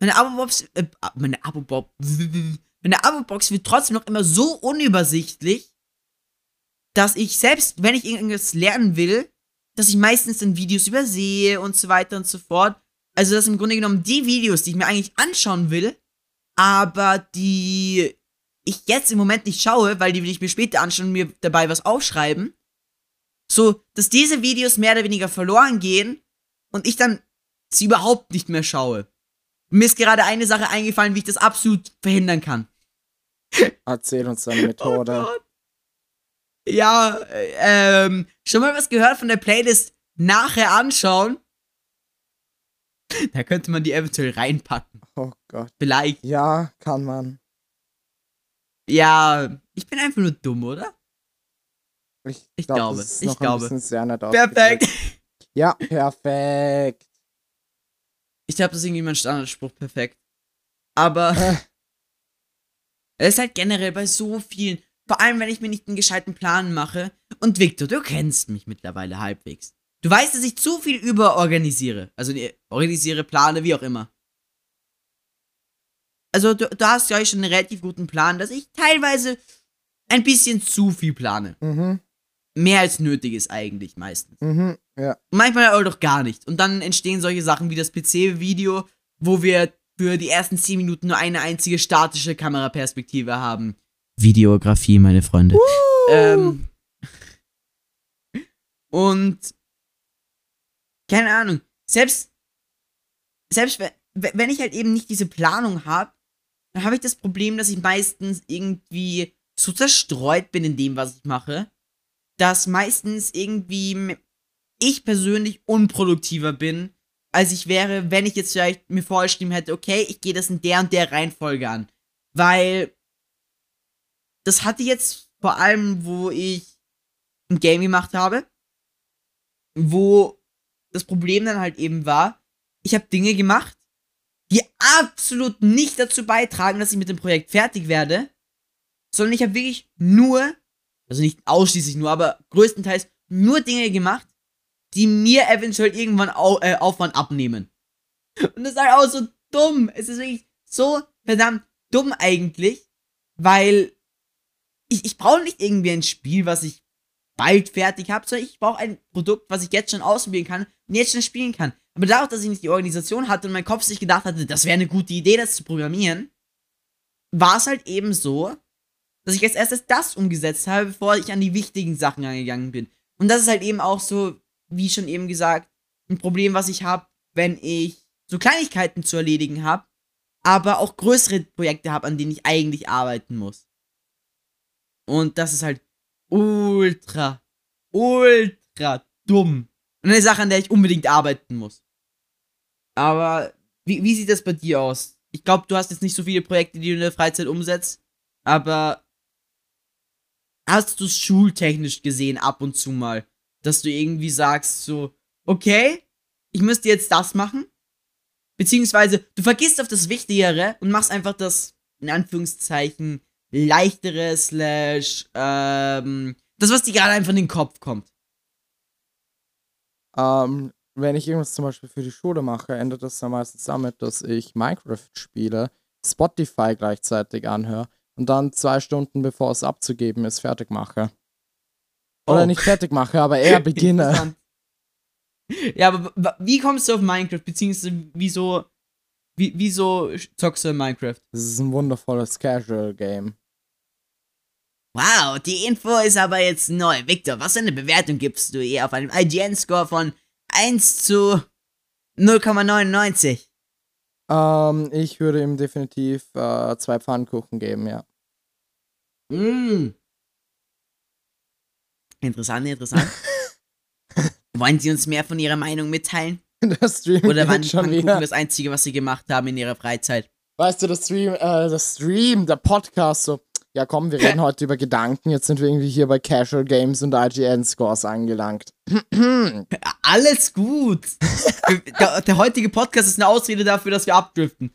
[0.00, 1.92] meine Abo-Box, äh, meine Abo-Box,
[2.82, 5.72] meine Abo-Box wird trotzdem noch immer so unübersichtlich,
[6.94, 9.32] dass ich selbst, wenn ich irgendwas lernen will,
[9.76, 12.81] dass ich meistens dann Videos übersehe und so weiter und so fort.
[13.14, 15.96] Also, dass im Grunde genommen die Videos, die ich mir eigentlich anschauen will,
[16.56, 18.16] aber die
[18.64, 21.32] ich jetzt im Moment nicht schaue, weil die will ich mir später anschauen und mir
[21.40, 22.54] dabei was aufschreiben,
[23.50, 26.22] so, dass diese Videos mehr oder weniger verloren gehen
[26.72, 27.20] und ich dann
[27.70, 29.06] sie überhaupt nicht mehr schaue.
[29.70, 32.68] Mir ist gerade eine Sache eingefallen, wie ich das absolut verhindern kann.
[33.84, 35.26] Erzähl uns deine Methode.
[35.36, 35.40] Oh.
[36.64, 41.40] Ja, äh, ähm, schon mal was gehört von der Playlist nachher anschauen?
[43.32, 45.00] Da könnte man die eventuell reinpacken.
[45.16, 45.72] Oh Gott.
[45.78, 46.24] Vielleicht.
[46.24, 47.38] Ja, kann man.
[48.88, 50.94] Ja, ich bin einfach nur dumm, oder?
[52.28, 53.68] Ich, Ich glaub, glaube, das ist ich glaube.
[54.32, 54.88] Perfekt.
[55.54, 57.08] Ja, perfekt.
[58.48, 60.18] Ich glaube, das ist irgendwie mein Standardspruch perfekt.
[60.96, 61.56] Aber Äh,
[63.18, 66.34] es ist halt generell bei so vielen, vor allem wenn ich mir nicht einen gescheiten
[66.34, 67.12] Plan mache.
[67.40, 69.74] Und Victor, du kennst mich mittlerweile halbwegs.
[70.02, 72.10] Du weißt, dass ich zu viel überorganisiere.
[72.16, 72.34] Also
[72.70, 74.10] organisiere, plane, wie auch immer.
[76.34, 79.38] Also du, du hast ja euch schon einen relativ guten Plan, dass ich teilweise
[80.08, 81.56] ein bisschen zu viel plane.
[81.60, 82.00] mhm,
[82.54, 84.40] Mehr als nötig ist eigentlich meistens.
[84.40, 85.16] mhm, ja.
[85.30, 86.46] Manchmal aber doch gar nicht.
[86.46, 88.88] Und dann entstehen solche Sachen wie das PC-Video,
[89.20, 93.76] wo wir für die ersten 10 Minuten nur eine einzige statische Kameraperspektive haben.
[94.18, 95.56] Videografie, meine Freunde.
[96.10, 96.68] Ähm,
[98.90, 99.38] und
[101.12, 102.32] keine Ahnung, selbst,
[103.52, 106.12] selbst we- we- wenn ich halt eben nicht diese Planung habe,
[106.74, 111.18] dann habe ich das Problem, dass ich meistens irgendwie so zerstreut bin in dem, was
[111.18, 111.70] ich mache,
[112.40, 114.16] dass meistens irgendwie
[114.80, 116.94] ich persönlich unproduktiver bin,
[117.34, 120.62] als ich wäre, wenn ich jetzt vielleicht mir vorgeschrieben hätte, okay, ich gehe das in
[120.62, 121.90] der und der Reihenfolge an.
[122.34, 122.96] Weil
[124.46, 126.78] das hatte jetzt vor allem, wo ich
[127.50, 128.46] ein Game gemacht habe,
[129.78, 130.41] wo
[130.92, 132.40] das Problem dann halt eben war,
[132.82, 133.76] ich habe Dinge gemacht,
[134.50, 134.62] die
[135.00, 138.28] absolut nicht dazu beitragen, dass ich mit dem Projekt fertig werde,
[139.14, 140.54] sondern ich habe wirklich nur,
[141.08, 144.26] also nicht ausschließlich nur, aber größtenteils nur Dinge gemacht,
[144.94, 147.70] die mir eventuell irgendwann au äh, Aufwand abnehmen.
[148.54, 149.88] Und das ist halt auch so dumm.
[149.94, 152.90] Es ist wirklich so verdammt dumm eigentlich,
[153.36, 153.92] weil
[154.88, 156.81] ich, ich brauche nicht irgendwie ein Spiel, was ich
[157.36, 160.94] bald fertig habe, sondern ich brauche ein Produkt, was ich jetzt schon ausprobieren kann und
[160.94, 161.72] jetzt schon spielen kann.
[161.94, 164.64] Aber dadurch, dass ich nicht die Organisation hatte und mein Kopf sich gedacht hatte, das
[164.64, 166.30] wäre eine gute Idee, das zu programmieren,
[167.32, 168.56] war es halt eben so,
[169.24, 172.90] dass ich als erstes das umgesetzt habe, bevor ich an die wichtigen Sachen angegangen bin.
[173.18, 175.70] Und das ist halt eben auch so, wie schon eben gesagt,
[176.08, 179.86] ein Problem, was ich habe, wenn ich so Kleinigkeiten zu erledigen habe,
[180.42, 183.68] aber auch größere Projekte habe, an denen ich eigentlich arbeiten muss.
[185.06, 185.80] Und das ist halt
[186.32, 187.42] ultra,
[187.92, 189.68] ultra dumm.
[190.02, 191.84] Und eine Sache, an der ich unbedingt arbeiten muss.
[192.94, 193.52] Aber
[193.84, 195.18] wie, wie sieht das bei dir aus?
[195.30, 198.02] Ich glaube, du hast jetzt nicht so viele Projekte, die du in der Freizeit umsetzt,
[198.44, 199.04] aber
[200.68, 203.26] hast du es schultechnisch gesehen ab und zu mal,
[203.62, 205.14] dass du irgendwie sagst so,
[205.44, 206.02] okay,
[206.50, 207.66] ich müsste jetzt das machen?
[208.58, 216.34] Beziehungsweise du vergisst auf das Wichtigere und machst einfach das, in Anführungszeichen, leichtere slash, ähm,
[216.58, 218.08] das, was dir gerade einfach in den Kopf kommt.
[220.16, 224.00] Ähm, wenn ich irgendwas zum Beispiel für die Schule mache, endet das dann meistens damit,
[224.02, 225.70] dass ich Minecraft spiele,
[226.04, 227.88] Spotify gleichzeitig anhöre
[228.18, 231.10] und dann zwei Stunden bevor es abzugeben ist, fertig mache.
[232.28, 232.46] Oder Oh.
[232.46, 234.36] nicht fertig mache, aber eher beginne.
[235.74, 237.40] Ja, aber wie kommst du auf Minecraft?
[237.44, 238.64] Beziehungsweise wieso,
[239.36, 241.16] wie, wieso zockst du in Minecraft?
[241.32, 243.34] Das ist ein wundervolles Casual-Game.
[244.94, 247.06] Wow, die Info ist aber jetzt neu.
[247.06, 250.12] Victor, was für eine Bewertung gibst du ihr auf einem IGN-Score von
[250.48, 251.42] 1 zu
[252.18, 253.46] 0,99?
[254.28, 258.04] Ähm, ich würde ihm definitiv äh, zwei Pfannkuchen geben, ja.
[259.30, 259.94] Mm.
[262.20, 263.08] Interessant, interessant.
[264.56, 266.42] Wollen Sie uns mehr von Ihrer Meinung mitteilen?
[266.62, 268.20] Der Stream Oder waren schon Pfannkuchen wieder.
[268.20, 270.30] das Einzige, was Sie gemacht haben in Ihrer Freizeit?
[270.58, 273.40] Weißt du, der Stream, äh, der Stream, der Podcast so,
[273.74, 277.02] ja komm, wir reden heute über Gedanken, jetzt sind wir irgendwie hier bei Casual Games
[277.02, 278.72] und IGN-Scores angelangt.
[280.02, 281.06] Alles gut.
[281.98, 284.74] der, der heutige Podcast ist eine Ausrede dafür, dass wir abdriften.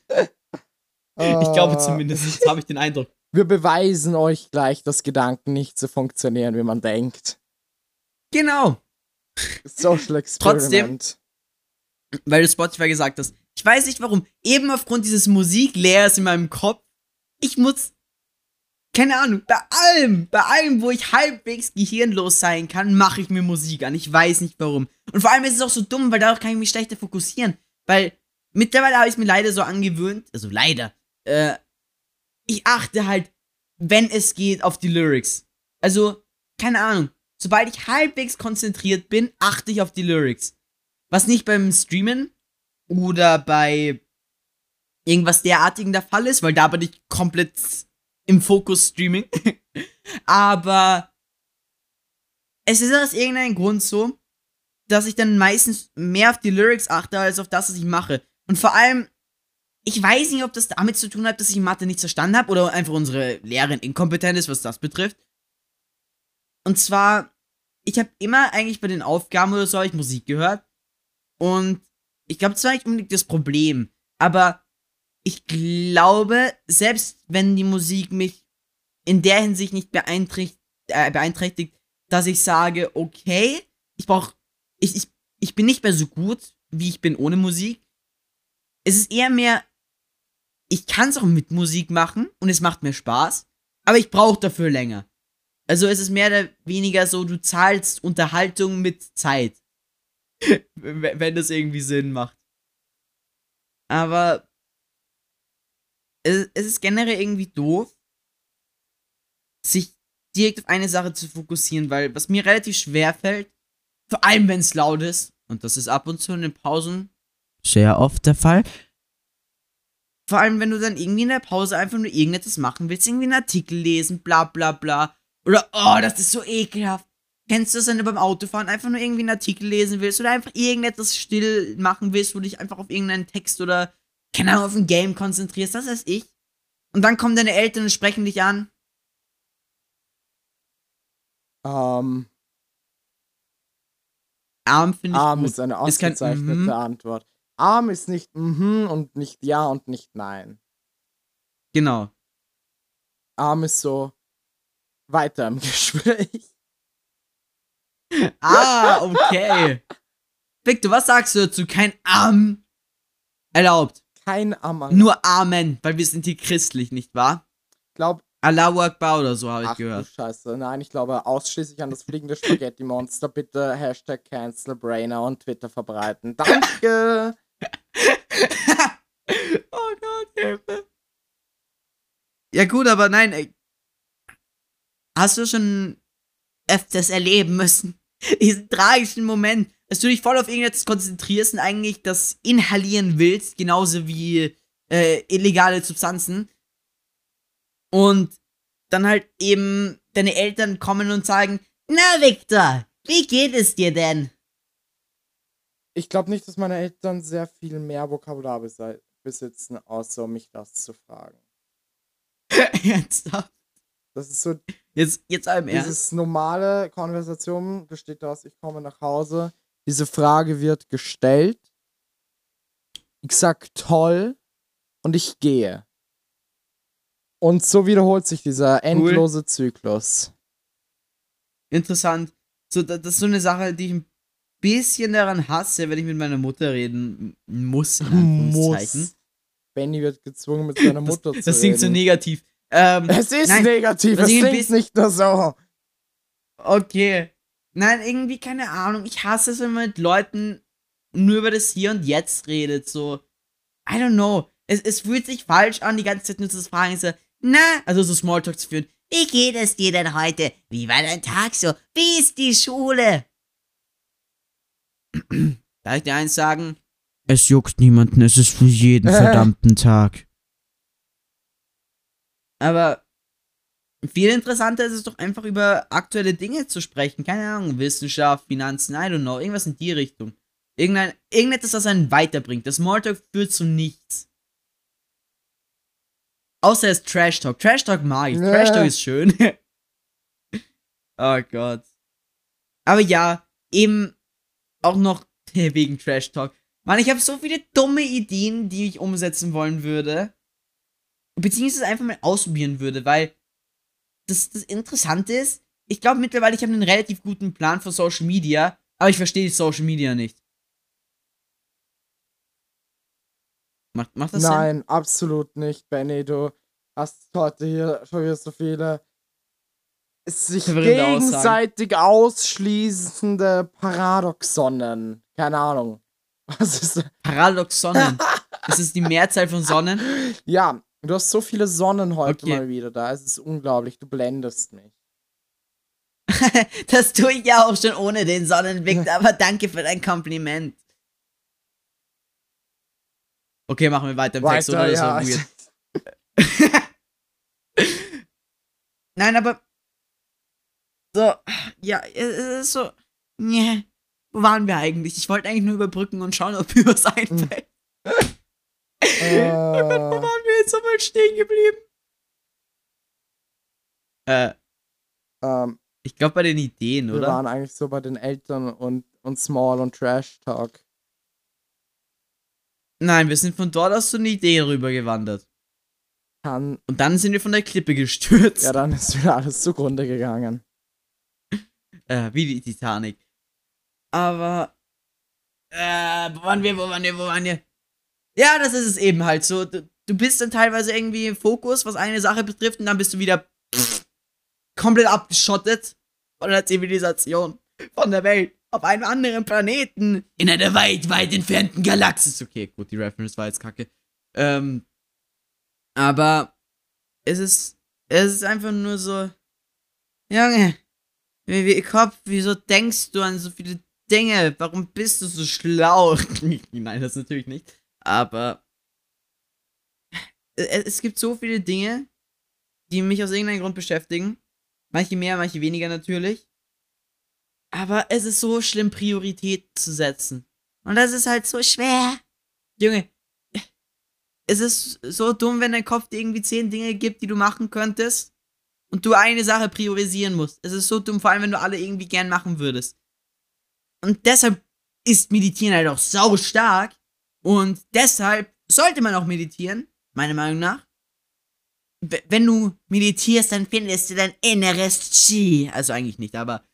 [1.20, 2.48] Ich glaube Äh, zumindest.
[2.48, 3.08] Habe ich den Eindruck.
[3.34, 7.40] Wir beweisen euch gleich, dass Gedanken nicht so funktionieren, wie man denkt.
[8.32, 8.78] Genau.
[9.66, 11.18] Social Trotzdem- Experiment.
[12.26, 13.36] Weil du Spotify gesagt hast.
[13.58, 14.26] Ich weiß nicht warum.
[14.44, 16.82] Eben aufgrund dieses Musikleers in meinem Kopf.
[17.42, 17.92] Ich muss.
[18.98, 19.44] Keine Ahnung.
[19.46, 23.94] Bei allem, bei allem, wo ich halbwegs gehirnlos sein kann, mache ich mir Musik an.
[23.94, 24.90] Ich weiß nicht warum.
[25.12, 27.60] Und vor allem ist es auch so dumm, weil dadurch kann ich mich schlechter fokussieren.
[27.86, 28.14] Weil
[28.54, 30.28] mittlerweile habe ich es mir leider so angewöhnt.
[30.34, 30.96] Also leider.
[31.26, 31.54] Äh,
[32.48, 33.32] ich achte halt,
[33.78, 35.46] wenn es geht, auf die Lyrics.
[35.80, 36.26] Also,
[36.60, 37.12] keine Ahnung.
[37.40, 40.58] Sobald ich halbwegs konzentriert bin, achte ich auf die Lyrics.
[41.12, 42.32] Was nicht beim Streamen
[42.88, 44.02] oder bei
[45.06, 47.54] irgendwas derartigen der Fall ist, weil da bin ich komplett
[48.28, 49.26] im Fokus Streaming.
[50.26, 51.12] Aber
[52.66, 54.20] es ist aus irgendeinem Grund so,
[54.88, 58.22] dass ich dann meistens mehr auf die Lyrics achte, als auf das, was ich mache.
[58.48, 59.08] Und vor allem,
[59.84, 62.52] ich weiß nicht, ob das damit zu tun hat, dass ich Mathe nicht verstanden habe
[62.52, 65.18] oder einfach unsere Lehrerin inkompetent ist, was das betrifft.
[66.66, 67.34] Und zwar,
[67.86, 70.66] ich habe immer eigentlich bei den Aufgaben oder so ich Musik gehört.
[71.40, 71.82] Und
[72.28, 73.90] ich glaube, das war nicht unbedingt das Problem.
[74.20, 74.67] Aber
[75.28, 78.46] ich glaube, selbst wenn die Musik mich
[79.04, 81.74] in der Hinsicht nicht beeinträchtigt, äh, beeinträchtigt
[82.10, 83.62] dass ich sage, okay,
[83.98, 84.34] ich brauche,
[84.80, 85.12] ich, ich,
[85.42, 87.84] ich bin nicht mehr so gut, wie ich bin ohne Musik.
[88.86, 89.66] Es ist eher mehr,
[90.70, 93.46] ich kann es auch mit Musik machen und es macht mir Spaß,
[93.84, 95.10] aber ich brauche dafür länger.
[95.68, 99.62] Also es ist mehr oder weniger so, du zahlst Unterhaltung mit Zeit.
[100.76, 102.38] wenn das irgendwie Sinn macht.
[103.90, 104.47] Aber
[106.28, 107.96] es, es ist generell irgendwie doof,
[109.66, 109.94] sich
[110.36, 113.52] direkt auf eine Sache zu fokussieren, weil was mir relativ schwer fällt,
[114.10, 117.10] vor allem wenn es laut ist, und das ist ab und zu in den Pausen
[117.66, 118.63] Sehr oft der Fall.
[120.30, 123.26] vor allem, wenn du dann irgendwie in der Pause einfach nur irgendetwas machen willst, irgendwie
[123.26, 125.16] einen Artikel lesen, bla bla bla.
[125.46, 127.08] Oder, oh, das ist so ekelhaft.
[127.50, 130.32] Kennst du das, wenn du beim Autofahren einfach nur irgendwie einen Artikel lesen willst oder
[130.32, 133.94] einfach irgendetwas still machen willst, wo du dich einfach auf irgendeinen Text oder,
[134.45, 136.26] Ahnung, auf ein Game konzentrierst, das heißt ich.
[136.93, 138.69] Und dann kommen deine Eltern und sprechen dich an.
[141.65, 142.30] Ähm,
[144.67, 145.50] Arm finde ich arm gut.
[145.50, 146.69] ist eine Ist kein ausgezeichnete Mhm.
[146.69, 147.28] Antwort.
[147.60, 150.60] Arm ist nicht mhm und nicht ja und nicht nein.
[151.73, 152.12] Genau.
[153.38, 154.13] Arm ist so
[155.10, 156.54] weiter im Gespräch.
[158.39, 159.84] Ah, okay.
[160.65, 161.65] Victor, was sagst du dazu?
[161.65, 162.65] Kein Arm
[163.54, 164.04] erlaubt.
[164.28, 164.90] Kein Arm.
[164.92, 167.48] Nur Amen, weil wir sind hier christlich, nicht wahr?
[167.72, 170.08] Ich glaube, Allahu Akbar oder so habe ich ach du gehört.
[170.08, 170.58] Scheiße.
[170.58, 173.30] Nein, ich glaube ausschließlich an das fliegende Spaghetti-Monster.
[173.30, 176.36] Bitte Hashtag CancelBrainer und Twitter verbreiten.
[176.36, 177.36] Danke.
[179.72, 180.86] oh Gott, Hilfe.
[182.54, 183.56] Ja gut, aber nein, ey.
[185.18, 186.02] Hast du schon
[186.70, 187.98] öfters erleben müssen?
[188.42, 193.58] Diesen tragischen Moment, dass du dich voll auf irgendetwas konzentrierst und eigentlich das inhalieren willst,
[193.58, 194.56] genauso wie
[194.91, 196.50] äh, illegale Substanzen.
[197.91, 198.36] Und
[198.89, 204.30] dann halt eben deine Eltern kommen und sagen, na Victor, wie geht es dir denn?
[205.93, 210.50] Ich glaube nicht, dass meine Eltern sehr viel mehr Vokabular besi- besitzen, außer um mich
[210.52, 211.39] das zu fragen.
[212.84, 213.54] Ernsthaft?
[214.13, 214.60] Das ist so
[214.93, 215.88] Jetzt, jetzt einem Ernst?
[215.88, 219.54] Dieses normale Konversation besteht daraus, ich komme nach Hause,
[219.88, 221.60] diese Frage wird gestellt,
[223.21, 224.38] ich sag toll
[225.04, 225.86] und ich gehe.
[227.39, 230.34] Und so wiederholt sich dieser endlose Zyklus.
[231.69, 232.34] interessant.
[232.73, 234.06] So, da- das ist so eine Sache, die ich ein
[234.62, 238.02] bisschen daran hasse, wenn ich mit meiner Mutter reden muss.
[238.02, 239.15] Muss.
[239.76, 241.93] Benny wird gezwungen, mit seiner Mutter Das, zu das klingt so reden.
[241.93, 242.43] negativ.
[242.71, 245.54] Ähm, Es ist Nein, negativ, es klingt bisschen- nicht nur so.
[246.58, 247.32] okay.
[247.78, 249.06] Nein, irgendwie keine Ahnung.
[249.06, 250.62] Ich hasse es, wenn man mit Leuten
[251.13, 252.90] nur über das Hier und Jetzt redet.
[252.90, 253.20] So,
[253.88, 254.52] I don't know.
[254.66, 258.02] Es, es fühlt sich falsch an, die ganze Zeit nur zu fragen, so, na, also
[258.02, 258.88] so Smalltalk zu führen.
[259.12, 260.52] Wie geht es dir denn heute?
[260.72, 261.72] Wie war dein Tag so?
[261.94, 263.26] Wie ist die Schule?
[265.84, 266.78] Darf ich dir eins sagen?
[267.28, 270.26] Es juckt niemanden, es ist für jeden verdammten Tag.
[272.58, 273.07] Aber
[274.06, 277.24] viel interessanter ist es doch einfach über aktuelle Dinge zu sprechen.
[277.24, 280.34] Keine Ahnung, Wissenschaft, Finanzen, I don't know, irgendwas in die Richtung.
[280.78, 282.68] Irgendein, irgendetwas, das einen weiterbringt.
[282.68, 284.30] Das Smalltalk führt zu nichts.
[286.62, 287.60] Außer es Trash Talk.
[287.60, 288.38] Trash Talk mag ich.
[288.38, 288.52] Ja.
[288.52, 289.34] Trash Talk ist schön.
[291.18, 291.84] oh Gott.
[292.86, 294.16] Aber ja, eben
[294.84, 296.54] auch noch wegen Trash Talk.
[296.86, 300.34] Mann, ich habe so viele dumme Ideen, die ich umsetzen wollen würde.
[301.36, 303.36] Beziehungsweise einfach mal ausprobieren würde, weil
[304.28, 308.26] das, das Interessante ist, ich glaube mittlerweile, ich habe einen relativ guten Plan für Social
[308.26, 310.38] Media, aber ich verstehe Social Media nicht.
[313.96, 314.52] Macht, macht das Sinn?
[314.52, 316.24] Nein, absolut nicht, Benny.
[316.24, 316.52] Du
[316.96, 319.02] hast heute hier schon wieder so viele
[320.30, 325.24] sich gegenseitig ausschließende Paradoxonnen.
[325.36, 326.02] Keine Ahnung.
[326.60, 327.06] Was ist das?
[327.24, 328.18] Paradoxonnen.
[328.68, 330.00] ist es die Mehrzahl von Sonnen?
[330.46, 332.58] Ja, du hast so viele Sonnen heute Okay.
[332.58, 333.12] mal wieder da.
[333.12, 334.00] Es ist unglaublich.
[334.00, 334.91] Du blendest mich.
[336.88, 340.76] Das tue ich ja auch schon ohne den Sonnenblick, aber danke für dein Kompliment.
[343.70, 344.89] Okay, machen wir weiter im Text, oder?
[344.91, 345.22] Ja.
[349.17, 349.62] Nein, aber.
[351.15, 351.34] So,
[351.82, 352.91] ja, es ist so.
[353.41, 353.84] Nee.
[354.32, 355.17] Wo waren wir eigentlich?
[355.17, 357.67] Ich wollte eigentlich nur überbrücken und schauen, ob mir was einfällt.
[359.02, 361.78] Äh, Wo waren wir jetzt nochmal stehen geblieben?
[364.28, 364.54] Äh,
[365.44, 367.28] ähm, ich glaube bei den Ideen, wir oder?
[367.28, 370.84] waren eigentlich so bei den Eltern und, und Small und Trash Talk.
[373.00, 375.48] Nein, wir sind von dort aus zu den Ideen rübergewandert.
[376.44, 378.64] Kann, Und dann sind wir von der Klippe gestürzt.
[378.64, 380.64] ja, dann ist wieder alles zugrunde gegangen.
[382.10, 383.20] Äh, wie die Titanic.
[384.14, 384.74] Aber.
[385.70, 387.62] Äh, wo waren wir, wo waren wir, wo waren wir?
[388.38, 389.65] Ja, das ist es eben halt so.
[389.65, 393.13] Du, du bist dann teilweise irgendwie im Fokus, was eine Sache betrifft, und dann bist
[393.13, 394.06] du wieder pff,
[394.78, 395.95] komplett abgeschottet
[396.41, 397.60] von der Zivilisation,
[397.93, 402.41] von der Welt, auf einem anderen Planeten, in einer weit, weit entfernten Galaxis.
[402.41, 403.89] Okay, gut, die Reference war jetzt kacke.
[404.36, 404.86] Ähm,
[405.97, 406.56] aber
[407.26, 407.78] es ist,
[408.10, 409.32] es ist einfach nur so,
[410.32, 410.78] Junge,
[411.47, 413.80] wie, wie Kopf, wieso denkst du an so viele
[414.12, 414.56] Dinge?
[414.60, 416.15] Warum bist du so schlau?
[416.71, 417.77] Nein, das natürlich nicht.
[418.08, 418.63] Aber
[420.56, 422.08] es, gibt so viele Dinge,
[422.89, 424.38] die mich aus irgendeinem Grund beschäftigen.
[424.93, 426.48] Manche mehr, manche weniger natürlich.
[427.72, 430.48] Aber es ist so schlimm, Prioritäten zu setzen.
[430.86, 432.17] Und das ist halt so schwer.
[432.80, 433.10] Junge,
[434.48, 437.70] es ist so dumm, wenn dein Kopf dir irgendwie zehn Dinge gibt, die du machen
[437.70, 438.34] könntest
[438.89, 440.60] und du eine Sache priorisieren musst.
[440.62, 442.98] Es ist so dumm, vor allem wenn du alle irgendwie gern machen würdest.
[444.02, 444.63] Und deshalb
[445.06, 446.96] ist Meditieren halt auch sau stark
[447.43, 450.86] und deshalb sollte man auch meditieren, meiner Meinung nach.
[452.02, 455.69] W- Wenn du meditierst, dann findest du dein inneres Chi.
[455.73, 456.65] Also eigentlich nicht, aber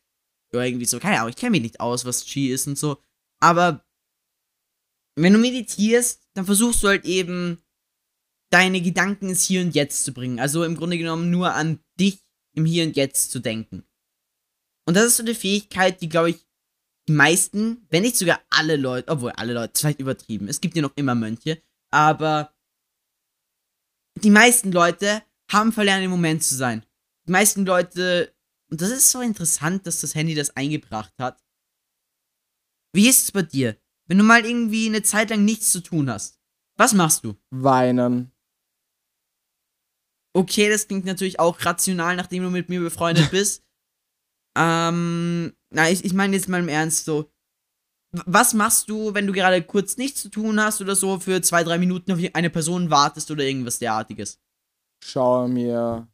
[0.52, 3.02] irgendwie so, keine Ahnung, ich kenne mich nicht aus, was Chi ist und so.
[3.40, 3.84] Aber
[5.16, 7.62] wenn du meditierst, dann versuchst du halt eben
[8.50, 10.38] deine Gedanken ins Hier und Jetzt zu bringen.
[10.38, 12.24] Also im Grunde genommen nur an dich
[12.56, 13.84] im Hier und Jetzt zu denken.
[14.86, 16.43] Und das ist so eine Fähigkeit, die, glaube ich,
[17.08, 20.76] die meisten, wenn nicht sogar alle Leute, obwohl alle Leute, ist vielleicht übertrieben, es gibt
[20.76, 22.54] ja noch immer Mönche, aber
[24.22, 26.84] die meisten Leute haben verlernt, im Moment zu sein.
[27.26, 28.34] Die meisten Leute,
[28.70, 31.42] und das ist so interessant, dass das Handy das eingebracht hat.
[32.92, 33.76] Wie ist es bei dir?
[34.06, 36.38] Wenn du mal irgendwie eine Zeit lang nichts zu tun hast,
[36.76, 37.36] was machst du?
[37.50, 38.32] Weinen.
[40.32, 43.64] Okay, das klingt natürlich auch rational, nachdem du mit mir befreundet bist.
[44.56, 47.30] Ähm, na, ich, ich meine jetzt mal im Ernst so.
[48.26, 51.64] Was machst du, wenn du gerade kurz nichts zu tun hast oder so für zwei,
[51.64, 54.38] drei Minuten auf eine Person wartest oder irgendwas derartiges?
[55.02, 56.08] Schaue mir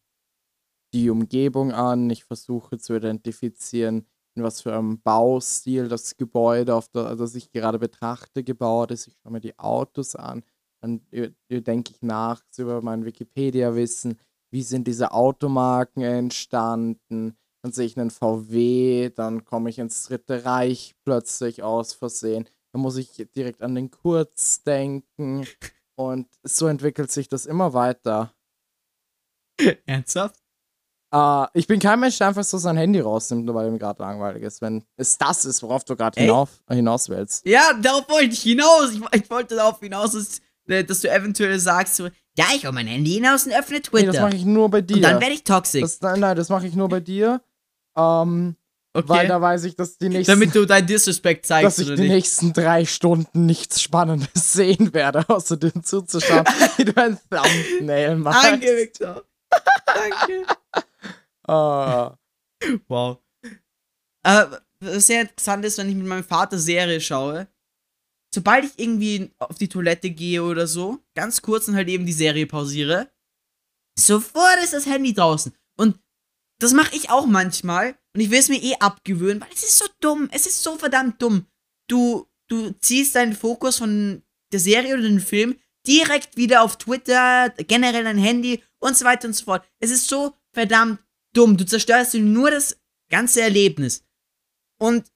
[0.95, 2.09] die Umgebung an.
[2.09, 7.53] Ich versuche zu identifizieren, in was für einem Baustil das Gebäude, auf der, das ich
[7.53, 9.09] gerade betrachte, gebaut ist.
[9.09, 10.43] Ich schaue mir die Autos an.
[10.81, 14.19] Dann äh, äh, denke ich nach über mein Wikipedia-Wissen.
[14.51, 17.37] Wie sind diese Automarken entstanden?
[17.63, 22.49] Dann sehe ich einen VW, dann komme ich ins Dritte Reich plötzlich aus Versehen.
[22.73, 25.47] Dann muss ich direkt an den Kurz denken.
[25.97, 28.33] Und so entwickelt sich das immer weiter.
[29.87, 30.37] Ernsthaft?
[31.13, 34.01] Äh, ich bin kein Mensch, der einfach so sein Handy rausnimmt, nur weil ihm gerade
[34.03, 34.63] langweilig ist.
[34.63, 37.45] Wenn es das ist, worauf du gerade hinauf, hinaus willst.
[37.47, 38.93] Ja, darauf wollte ich hinaus.
[38.95, 42.07] Ich, ich wollte darauf hinaus, dass, äh, dass du eventuell sagst, so,
[42.39, 44.13] ja, ich hol mein Handy hinaus und öffne Nee, Twitter.
[44.13, 44.97] das mache ich nur bei dir.
[44.97, 46.01] und dann werde ich toxisch.
[46.01, 47.43] nein, nein, das mache ich nur bei dir.
[48.01, 48.57] Ähm,
[48.93, 49.09] Okay.
[49.09, 51.95] Weil da weiß ich, dass die nächsten, Damit du deinen Disrespect dass zeigst, ich oder
[51.95, 52.11] die nicht?
[52.11, 56.45] nächsten drei Stunden nichts Spannendes sehen werde, außer dem zuzuschauen,
[56.77, 58.43] wie du ein Thumbnail machst.
[58.45, 59.25] Danke, Victor.
[59.87, 60.45] Danke.
[61.49, 62.17] Ah.
[62.87, 63.19] Wow.
[64.23, 64.45] Äh,
[64.79, 67.49] was sehr interessant ist, wenn ich mit meinem Vater Serie schaue,
[68.33, 72.13] sobald ich irgendwie auf die Toilette gehe oder so, ganz kurz und halt eben die
[72.13, 73.11] Serie pausiere,
[73.99, 75.53] sofort ist das Handy draußen.
[75.77, 75.99] Und
[76.61, 77.97] das mache ich auch manchmal.
[78.15, 80.29] Und ich will es mir eh abgewöhnen, weil es ist so dumm.
[80.33, 81.47] Es ist so verdammt dumm.
[81.89, 85.57] Du, du ziehst deinen Fokus von der Serie oder dem Film
[85.87, 89.67] direkt wieder auf Twitter, generell dein Handy und so weiter und so fort.
[89.79, 91.01] Es ist so verdammt
[91.35, 91.57] dumm.
[91.57, 94.05] Du zerstörst nur das ganze Erlebnis.
[94.79, 95.11] Und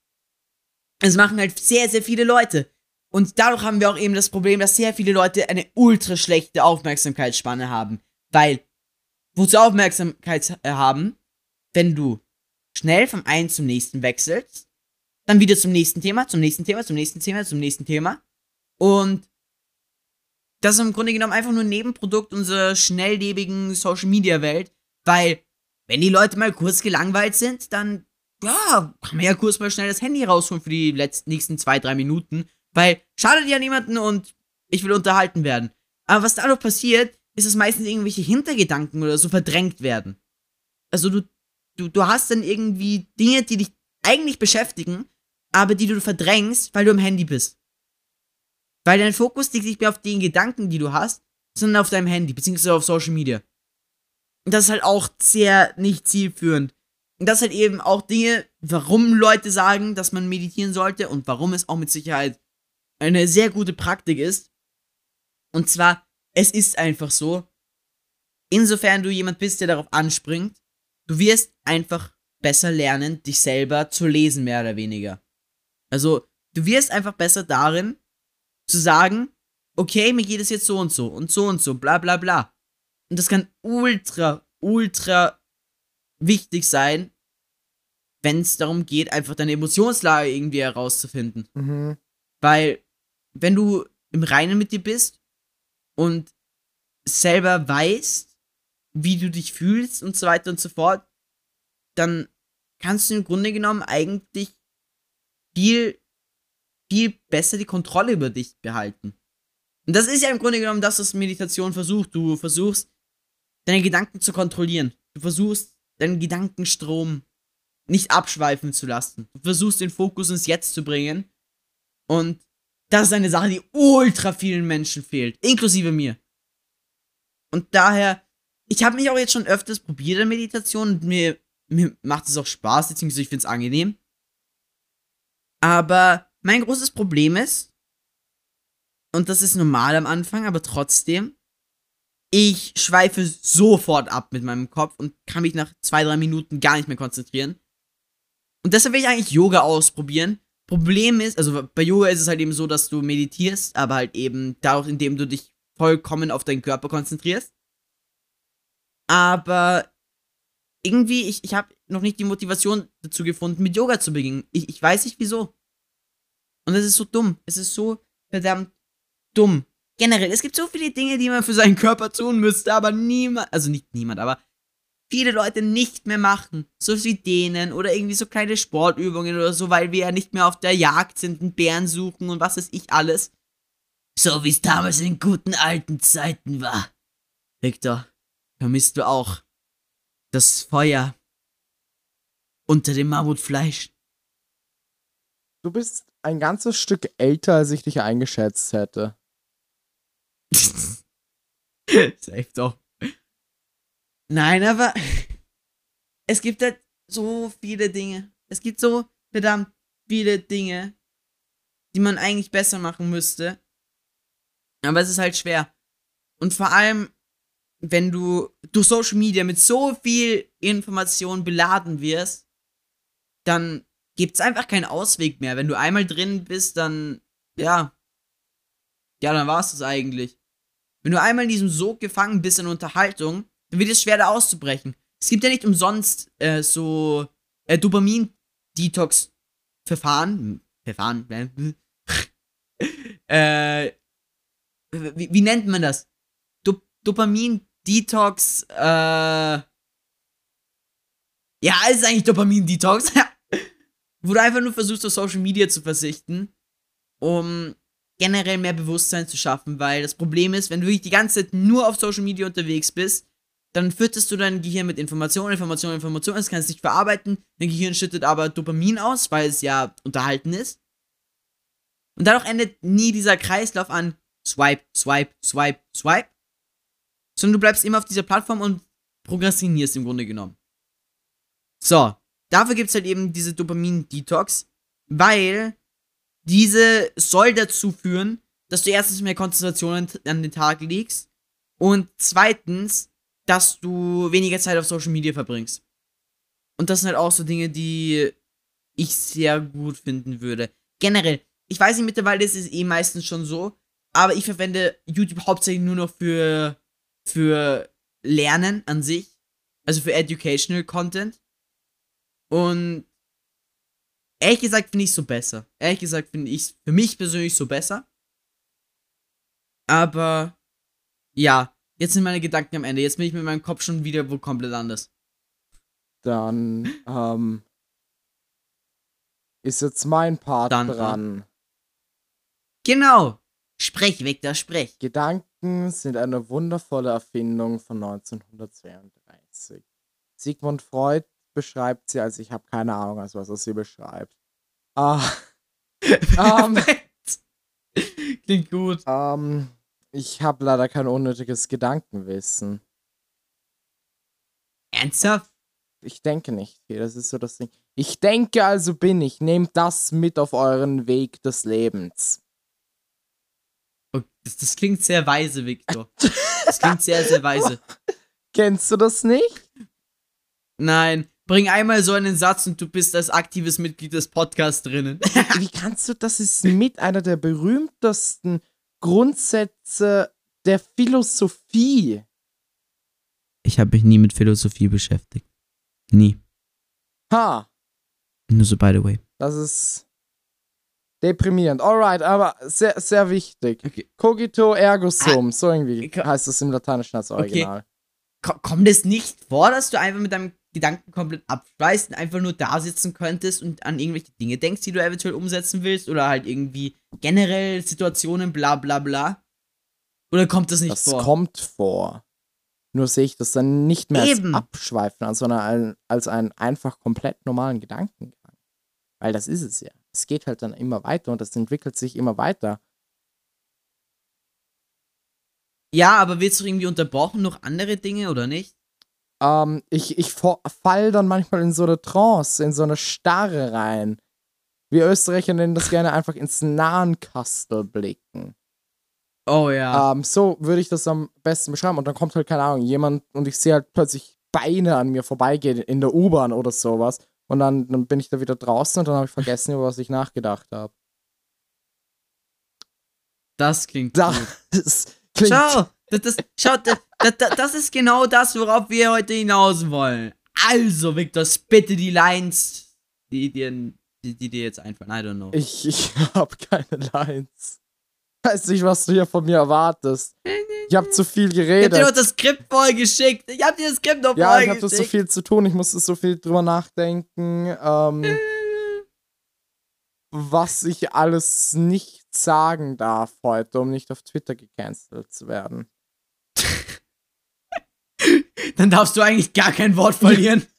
[1.01, 2.71] es machen halt sehr, sehr viele Leute.
[3.13, 6.65] Und dadurch haben wir auch eben das Problem, dass sehr viele Leute eine ultra schlechte
[6.65, 8.01] Aufmerksamkeitsspanne haben.
[8.33, 8.65] Weil,
[9.35, 11.17] wozu Aufmerksamkeit haben,
[11.75, 12.21] wenn du
[12.77, 14.69] schnell vom einen zum nächsten wechselst,
[15.27, 18.23] dann wieder zum nächsten Thema, zum nächsten Thema, zum nächsten Thema, zum nächsten Thema.
[18.79, 19.29] Und
[20.61, 24.73] das ist im Grunde genommen einfach nur ein Nebenprodukt unserer schnelllebigen Social Media Welt,
[25.05, 25.45] weil
[25.87, 28.07] wenn die Leute mal kurz gelangweilt sind, dann
[28.43, 31.79] ja, kann man ja kurz mal schnell das Handy rausholen für die letzten nächsten zwei,
[31.79, 34.35] drei Minuten, weil schadet ja niemanden und
[34.69, 35.71] ich will unterhalten werden.
[36.07, 40.21] Aber was dadurch passiert, ist, dass meistens irgendwelche Hintergedanken oder so verdrängt werden.
[40.91, 41.29] Also du,
[41.77, 43.73] du, du hast dann irgendwie Dinge, die dich
[44.03, 45.09] eigentlich beschäftigen,
[45.53, 47.59] aber die du verdrängst, weil du am Handy bist.
[48.85, 51.23] Weil dein Fokus liegt nicht mehr auf den Gedanken, die du hast,
[51.57, 53.43] sondern auf deinem Handy, beziehungsweise auf Social Media.
[54.47, 56.75] Und das ist halt auch sehr nicht zielführend.
[57.19, 61.27] Und das sind halt eben auch Dinge, warum Leute sagen, dass man meditieren sollte und
[61.27, 62.41] warum es auch mit Sicherheit
[63.01, 64.51] eine sehr gute Praktik ist.
[65.55, 67.49] Und zwar, es ist einfach so,
[68.51, 70.61] insofern du jemand bist, der darauf anspringt,
[71.07, 75.23] du wirst einfach besser lernen, dich selber zu lesen, mehr oder weniger.
[75.91, 77.97] Also, du wirst einfach besser darin,
[78.67, 79.31] zu sagen,
[79.77, 82.55] okay, mir geht es jetzt so und so und so und so, bla bla bla.
[83.11, 85.41] Und das kann ultra, ultra
[86.19, 87.11] wichtig sein,
[88.23, 91.49] wenn es darum geht, einfach deine Emotionslage irgendwie herauszufinden.
[91.55, 91.99] Mhm.
[92.41, 92.83] Weil,
[93.35, 95.21] wenn du im Reinen mit dir bist
[95.97, 96.35] und
[97.07, 98.34] selber weißt,
[98.97, 101.07] wie du dich fühlst und so weiter und so fort,
[101.97, 102.29] dann
[102.81, 104.57] kannst du im Grunde genommen eigentlich
[105.57, 106.01] viel,
[106.91, 109.15] viel besser die Kontrolle über dich behalten.
[109.87, 112.15] Und das ist ja im Grunde genommen das, was Meditation versucht.
[112.15, 112.91] Du versuchst,
[113.67, 114.95] deine Gedanken zu kontrollieren.
[115.15, 117.23] Du versuchst, deinen Gedankenstrom
[117.89, 119.29] nicht abschweifen zu lassen.
[119.35, 121.31] Du versuchst, den Fokus ins Jetzt zu bringen.
[122.09, 122.43] Und
[122.91, 126.19] das ist eine Sache, die ultra vielen Menschen fehlt, inklusive mir.
[127.51, 128.24] Und daher,
[128.69, 131.39] ich habe mich auch jetzt schon öfters probiert in Meditation und mir,
[131.69, 133.99] mir macht es auch Spaß, beziehungsweise ich finde es angenehm.
[135.61, 137.73] Aber mein großes Problem ist,
[139.15, 141.37] und das ist normal am Anfang, aber trotzdem,
[142.31, 146.77] ich schweife sofort ab mit meinem Kopf und kann mich nach zwei, drei Minuten gar
[146.77, 147.61] nicht mehr konzentrieren.
[148.65, 150.41] Und deshalb will ich eigentlich Yoga ausprobieren.
[150.67, 154.17] Problem ist, also bei Yoga ist es halt eben so, dass du meditierst, aber halt
[154.17, 157.53] eben dadurch, indem du dich vollkommen auf deinen Körper konzentrierst.
[159.07, 159.91] Aber
[160.83, 164.47] irgendwie, ich, ich habe noch nicht die Motivation dazu gefunden, mit Yoga zu beginnen.
[164.53, 165.55] Ich, ich weiß nicht wieso.
[166.67, 167.39] Und es ist so dumm.
[167.47, 168.71] Es ist so verdammt
[169.35, 169.65] dumm.
[169.99, 173.53] Generell, es gibt so viele Dinge, die man für seinen Körper tun müsste, aber niemand,
[173.53, 174.41] also nicht niemand, aber
[175.11, 176.67] viele Leute nicht mehr machen.
[176.83, 180.49] So wie denen oder irgendwie so kleine Sportübungen oder so, weil wir ja nicht mehr
[180.49, 183.31] auf der Jagd sind und Bären suchen und was weiß ich alles.
[184.19, 186.91] So wie es damals in guten alten Zeiten war.
[187.61, 188.07] Victor,
[188.65, 189.45] vermisst du auch
[190.33, 191.15] das Feuer
[192.67, 193.93] unter dem Mammutfleisch?
[195.63, 199.19] Du bist ein ganzes Stück älter, als ich dich eingeschätzt hätte.
[200.55, 202.81] Safe doch.
[204.33, 204.95] Nein, aber
[206.27, 208.33] es gibt halt so viele Dinge.
[208.49, 209.71] Es gibt so verdammt
[210.09, 210.97] viele Dinge,
[211.95, 213.63] die man eigentlich besser machen müsste.
[214.87, 215.71] Aber es ist halt schwer.
[216.41, 217.14] Und vor allem,
[217.91, 222.49] wenn du durch Social Media mit so viel Information beladen wirst,
[223.45, 223.85] dann
[224.17, 225.57] gibt's einfach keinen Ausweg mehr.
[225.57, 227.21] Wenn du einmal drin bist, dann,
[227.59, 227.97] ja.
[229.23, 230.39] Ja, dann war's das eigentlich.
[231.03, 234.29] Wenn du einmal in diesem Sog gefangen bist in Unterhaltung, dann wird es schwer, da
[234.29, 234.97] auszubrechen.
[235.21, 237.29] es gibt ja nicht umsonst äh, so
[237.67, 240.61] äh, Dopamin-Detox-Verfahren.
[240.85, 241.27] Verfahren,
[243.27, 243.93] äh,
[244.93, 246.09] wie, wie nennt man das?
[246.63, 246.81] Do
[247.87, 249.63] Dopamin-Detox, äh,
[251.63, 253.13] ja, es ist eigentlich Dopamin-Detox.
[254.23, 256.55] Wo du einfach nur versuchst, auf Social Media zu verzichten,
[257.21, 257.75] um
[258.19, 261.53] generell mehr Bewusstsein zu schaffen, weil das Problem ist, wenn du wirklich die ganze Zeit
[261.53, 263.27] nur auf Social Media unterwegs bist,
[263.75, 267.69] dann fütterst du dein Gehirn mit Informationen, Informationen, Informationen, es kann es nicht verarbeiten, dein
[267.69, 270.81] Gehirn schüttet aber Dopamin aus, weil es ja unterhalten ist.
[272.17, 274.17] Und dadurch endet nie dieser Kreislauf an
[274.47, 276.29] Swipe, Swipe, Swipe, Swipe,
[277.35, 278.83] sondern du bleibst immer auf dieser Plattform und
[279.25, 280.57] progressinierst im Grunde genommen.
[281.83, 282.15] So,
[282.51, 284.67] dafür gibt es halt eben diese Dopamin-Detox,
[285.09, 285.77] weil
[286.45, 291.31] diese soll dazu führen, dass du erstens mehr Konzentration an den Tag legst
[291.79, 293.11] und zweitens,
[293.47, 295.83] dass du weniger Zeit auf Social Media verbringst.
[296.79, 298.33] Und das sind halt auch so Dinge, die
[298.97, 300.71] ich sehr gut finden würde.
[300.99, 303.77] Generell, ich weiß nicht, mittlerweile ist es eh meistens schon so,
[304.13, 306.77] aber ich verwende YouTube hauptsächlich nur noch für,
[307.27, 307.91] für
[308.23, 309.39] Lernen an sich.
[309.87, 311.41] Also für Educational Content.
[312.51, 313.07] Und
[314.41, 315.67] ehrlich gesagt finde ich es so besser.
[315.79, 318.09] Ehrlich gesagt finde ich es für mich persönlich so besser.
[319.87, 320.57] Aber
[321.35, 323.03] ja, jetzt sind meine Gedanken am Ende.
[323.03, 325.13] Jetzt bin ich mit meinem Kopf schon wieder wo komplett anders.
[326.23, 327.63] Dann ähm,
[329.63, 331.45] ist jetzt mein Part Dann, dran.
[332.85, 333.41] Genau.
[333.81, 334.99] Sprech, Victor, sprech.
[334.99, 335.47] Gedanken
[335.91, 339.85] sind eine wundervolle Erfindung von 1932.
[340.37, 344.37] Sigmund Freud beschreibt sie als ich habe keine Ahnung, als was er sie beschreibt.
[344.95, 345.23] Ah,
[346.03, 346.79] ähm,
[348.45, 349.03] Klingt gut.
[349.07, 349.69] ähm,
[350.13, 352.81] ich habe leider kein unnötiges Gedankenwissen.
[354.93, 355.51] Ernsthaft?
[356.03, 356.81] Ich denke nicht.
[356.89, 357.71] Das ist so das Ding.
[357.97, 359.41] Ich denke, also bin ich.
[359.41, 362.44] Nehmt das mit auf euren Weg des Lebens.
[364.45, 366.11] Das, das klingt sehr weise, Victor.
[366.67, 367.79] Das klingt sehr, sehr weise.
[368.55, 369.71] Kennst du das nicht?
[370.81, 375.21] Nein, bring einmal so einen Satz und du bist als aktives Mitglied des Podcasts drinnen.
[375.59, 378.61] Wie kannst du, das ist mit einer der berühmtesten
[379.01, 380.35] Grundsätze
[380.65, 382.25] der Philosophie.
[383.63, 385.47] Ich habe mich nie mit Philosophie beschäftigt.
[386.11, 386.39] Nie.
[387.33, 387.71] Ha,
[388.51, 389.21] Nur so by the way.
[389.39, 390.07] das ist
[391.25, 391.81] deprimierend.
[391.81, 393.83] Alright, aber sehr, sehr wichtig.
[393.85, 394.09] Okay.
[394.17, 397.85] Cogito ergo sum, so irgendwie heißt es im Lateinischen als Original.
[398.43, 402.41] Ko- Kommt es nicht vor, dass du einfach mit deinem Gedanken komplett abschweißt und einfach
[402.41, 406.09] nur da sitzen könntest und an irgendwelche Dinge denkst, die du eventuell umsetzen willst?
[406.09, 409.43] Oder halt irgendwie generell Situationen, bla bla bla?
[410.33, 411.23] Oder kommt das nicht Das vor?
[411.23, 412.25] kommt vor.
[412.93, 414.55] Nur sehe ich das dann nicht mehr Eben.
[414.55, 418.57] als Abschweifen an, sondern als einen einfach komplett normalen Gedankengang.
[419.21, 419.91] Weil das ist es ja.
[420.15, 422.81] Es geht halt dann immer weiter und es entwickelt sich immer weiter.
[425.95, 428.77] ja, aber wird es irgendwie unterbrochen noch andere Dinge oder nicht?
[429.41, 434.19] Ähm, ich ich fall dann manchmal in so eine Trance, in so eine Starre rein.
[434.91, 438.55] Wir Österreicher nennen das gerne einfach ins Nahenkastel blicken.
[439.49, 440.13] Oh ja.
[440.13, 441.99] Ähm, so würde ich das am besten beschreiben.
[441.99, 445.23] Und dann kommt halt, keine Ahnung, jemand und ich sehe halt plötzlich Beine an mir
[445.23, 447.19] vorbeigehen in der U-Bahn oder sowas.
[447.47, 449.99] Und dann, dann bin ich da wieder draußen und dann habe ich vergessen, über was
[449.99, 450.93] ich nachgedacht habe.
[453.57, 454.25] Das klingt gut.
[454.71, 455.55] Das klingt.
[455.55, 460.33] Schau, das, das, schau, das, das, das ist genau das, worauf wir heute hinaus wollen.
[460.69, 462.97] Also, Victor, bitte die Lines,
[463.31, 463.71] die dir
[464.25, 465.11] die, die dir jetzt einfallen.
[465.11, 465.51] I don't know.
[465.53, 467.81] Ich, ich habe keine Lines.
[468.43, 470.37] Weiß nicht, was du hier von mir erwartest.
[470.89, 471.93] Ich habe zu viel Ich hab geredet.
[471.95, 473.51] dir doch das Skript vorgeschickt.
[473.51, 475.99] Ich hab dir das Skript noch Ja, ich habe so viel zu tun, ich musste
[476.01, 478.25] so viel drüber nachdenken, ähm,
[480.31, 485.89] was ich alles nicht sagen darf heute, um nicht auf Twitter gecancelt zu werden.
[488.77, 490.67] Dann darfst du eigentlich gar kein Wort verlieren.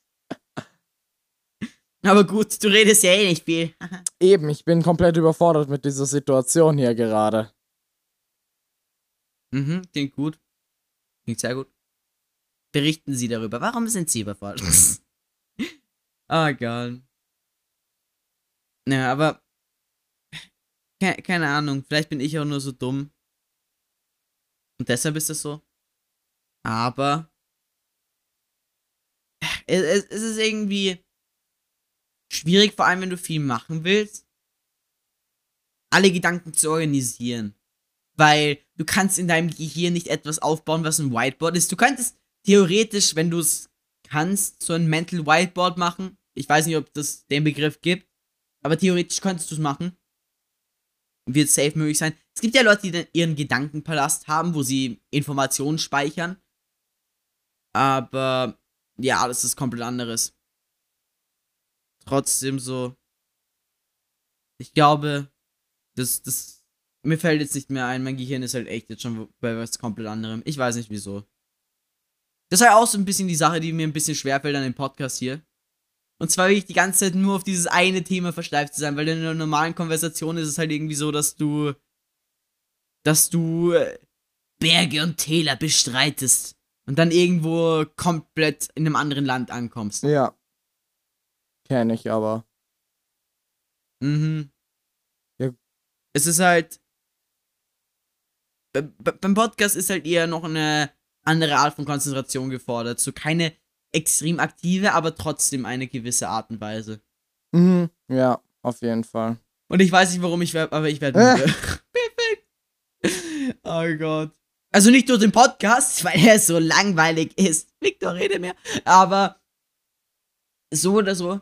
[2.05, 3.73] Aber gut, du redest ja eh nicht viel.
[4.19, 7.51] Eben, ich bin komplett überfordert mit dieser Situation hier gerade.
[9.51, 10.39] Mhm, klingt gut.
[11.23, 11.71] Klingt sehr gut.
[12.71, 13.61] Berichten Sie darüber.
[13.61, 14.61] Warum sind Sie überfordert?
[16.27, 17.03] Ah, egal.
[18.87, 19.43] Ja, aber.
[20.99, 23.11] Ke keine Ahnung, vielleicht bin ich auch nur so dumm.
[24.79, 25.61] Und deshalb ist das so.
[26.63, 27.31] Aber.
[29.67, 31.05] Es, es, es ist irgendwie
[32.31, 34.27] schwierig, vor allem wenn du viel machen willst,
[35.91, 37.55] alle Gedanken zu organisieren.
[38.15, 41.71] Weil du kannst in deinem Gehirn nicht etwas aufbauen, was ein Whiteboard ist.
[41.71, 43.69] Du könntest theoretisch, wenn du es
[44.03, 46.17] kannst so ein Mental Whiteboard machen.
[46.35, 48.07] Ich weiß nicht, ob das den Begriff gibt,
[48.63, 49.97] aber theoretisch könntest du es machen.
[51.27, 52.15] Wird safe möglich sein.
[52.35, 56.37] Es gibt ja Leute, die dann ihren Gedankenpalast haben, wo sie Informationen speichern.
[57.73, 58.59] Aber
[58.97, 60.37] ja, das ist komplett anderes.
[62.05, 62.95] Trotzdem so.
[64.59, 65.31] Ich glaube,
[65.95, 66.64] das, das.
[67.05, 69.79] Mir fällt jetzt nicht mehr ein, mein Gehirn ist halt echt jetzt schon bei was
[69.79, 70.41] komplett anderem.
[70.45, 71.23] Ich weiß nicht wieso.
[72.49, 74.63] Das ist halt auch so ein bisschen die Sache, die mir ein bisschen schwerfällt an
[74.63, 75.41] dem Podcast hier.
[76.19, 78.95] Und zwar will ich die ganze Zeit nur auf dieses eine Thema versteift zu sein,
[78.95, 81.73] weil in einer normalen Konversation ist es halt irgendwie so, dass du.
[83.03, 83.99] dass du äh,
[84.59, 86.55] Berge und Täler bestreitest
[86.87, 90.03] und dann irgendwo komplett in einem anderen Land ankommst.
[90.03, 90.37] Ja.
[91.67, 92.47] Kenn ich aber.
[94.01, 94.51] Mhm.
[95.39, 95.51] Ja.
[96.13, 96.79] Es ist halt.
[98.81, 100.91] Be- be- Beim Podcast ist halt eher noch eine
[101.23, 102.99] andere Art von Konzentration gefordert.
[102.99, 103.53] So keine
[103.93, 107.01] extrem aktive, aber trotzdem eine gewisse Art und Weise.
[107.53, 107.89] Mhm.
[108.09, 109.37] Ja, auf jeden Fall.
[109.69, 111.33] Und ich weiß nicht, warum ich werde, aber ich werde Äh.
[111.37, 111.45] müde.
[111.93, 113.59] Perfekt.
[113.63, 114.31] Oh Gott.
[114.71, 117.69] Also nicht durch den Podcast, weil er so langweilig ist.
[117.79, 118.55] Victor, rede mehr.
[118.83, 119.39] Aber
[120.73, 121.39] so oder so.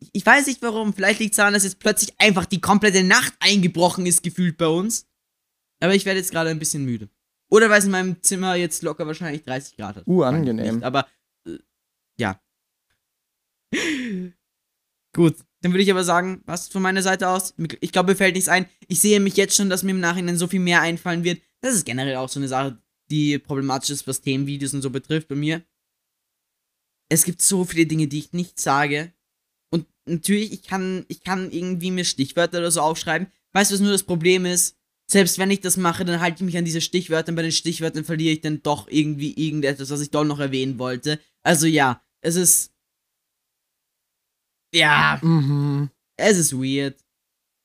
[0.00, 0.92] Ich- Ich weiß nicht warum.
[0.94, 4.66] Vielleicht liegt es daran, dass jetzt plötzlich einfach die komplette Nacht eingebrochen ist, gefühlt bei
[4.68, 5.06] uns.
[5.80, 7.08] Aber ich werde jetzt gerade ein bisschen müde.
[7.50, 10.06] Oder weil es in meinem Zimmer jetzt locker wahrscheinlich 30 Grad hat.
[10.06, 10.76] Uh, angenehm.
[10.76, 11.08] Nicht, aber
[11.46, 11.58] äh,
[12.18, 12.40] ja.
[15.12, 17.54] Gut, dann würde ich aber sagen, was von meiner Seite aus?
[17.80, 18.66] Ich glaube, mir fällt nichts ein.
[18.86, 21.42] Ich sehe mich jetzt schon, dass mir im Nachhinein so viel mehr einfallen wird.
[21.60, 25.28] Das ist generell auch so eine Sache, die problematisch ist, was Themenvideos und so betrifft
[25.28, 25.62] bei mir.
[27.08, 29.12] Es gibt so viele Dinge, die ich nicht sage.
[29.70, 33.26] Und natürlich, ich kann, ich kann irgendwie mir Stichwörter oder so aufschreiben.
[33.52, 34.79] Weißt du, was nur das Problem ist?
[35.10, 37.50] Selbst wenn ich das mache, dann halte ich mich an diese Stichwörter und bei den
[37.52, 41.18] Stichwörtern verliere ich dann doch irgendwie irgendetwas, was ich doch noch erwähnen wollte.
[41.42, 42.72] Also ja, es ist.
[44.74, 45.90] Ja, Mhm.
[46.16, 46.96] es ist weird.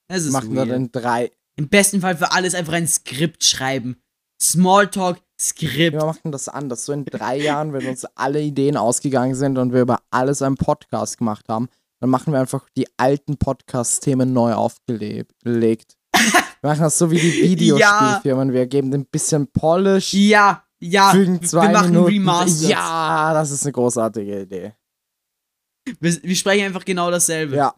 [0.08, 0.72] Es ist Machen wir weird.
[0.72, 1.32] dann drei.
[1.58, 4.02] Im besten Fall für alles einfach ein Skript schreiben.
[4.41, 5.93] Smalltalk, Skript.
[5.96, 6.86] Wir machen das anders.
[6.86, 10.58] So in drei Jahren, wenn uns alle Ideen ausgegangen sind und wir über alles einen
[10.58, 11.70] Podcast gemacht haben,
[12.02, 15.32] dann machen wir einfach die alten Podcast-Themen neu aufgelegt.
[16.61, 18.53] Wir machen das so wie die Videospielfirmen.
[18.53, 21.11] Wir geben ein bisschen Polish, Ja, ja.
[21.11, 22.07] fügen wir- zwei wir machen Minuten.
[22.07, 22.70] Remasters.
[22.70, 24.74] Ja, das ist eine großartige Idee.
[25.99, 27.55] Wir, wir sprechen einfach genau dasselbe.
[27.55, 27.76] Ja.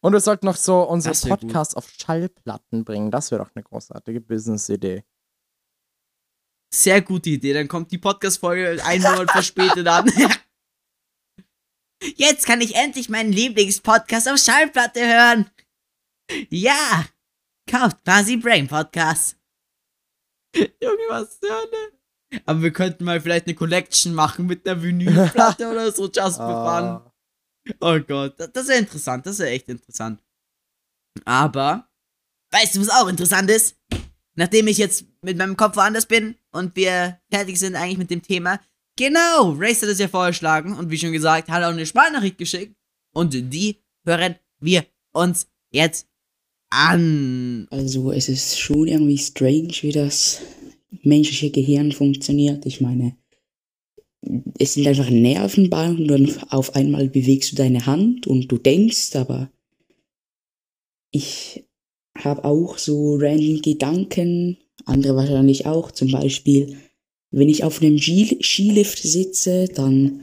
[0.00, 1.14] Und wir sollten noch so unsere.
[1.28, 3.10] Podcasts auf Schallplatten bringen.
[3.10, 5.02] Das wäre doch eine großartige Business-Idee.
[6.72, 7.52] Sehr gute Idee.
[7.54, 10.08] Dann kommt die Podcast-Folge einen Monat verspätet an.
[12.16, 15.50] Jetzt kann ich endlich meinen Lieblingspodcast auf Schallplatte hören.
[16.50, 17.04] Ja.
[17.68, 19.36] Kauft quasi Brain Podcast.
[20.56, 21.92] Junge, was zur Hölle?
[22.46, 26.64] Aber wir könnten mal vielleicht eine Collection machen mit einer Vinylplatte oder so, just for
[26.64, 26.84] fun.
[26.84, 27.12] Ah,
[27.80, 30.22] Oh Gott, das, wäre interessant, das wäre echt interessant.
[31.26, 31.88] Aber,
[32.50, 33.76] weißt du, was auch interessant ist?
[34.34, 38.22] Nachdem ich jetzt mit meinem Kopf woanders bin und wir fertig sind eigentlich mit dem
[38.22, 38.60] Thema,
[38.96, 42.74] genau, Race hat es ja vorgeschlagen und wie schon gesagt, hat auch eine Sprachnachricht geschickt
[43.12, 46.08] und die hören wir uns jetzt
[46.70, 47.66] an.
[47.70, 50.40] Also es ist schon irgendwie strange, wie das
[51.02, 52.66] menschliche Gehirn funktioniert.
[52.66, 53.16] Ich meine,
[54.58, 59.16] es sind einfach Nervenbahnen und dann auf einmal bewegst du deine Hand und du denkst,
[59.16, 59.50] aber
[61.10, 61.64] ich
[62.16, 66.76] habe auch so random Gedanken, andere wahrscheinlich auch, zum Beispiel,
[67.30, 70.22] wenn ich auf einem Ski- Skilift sitze, dann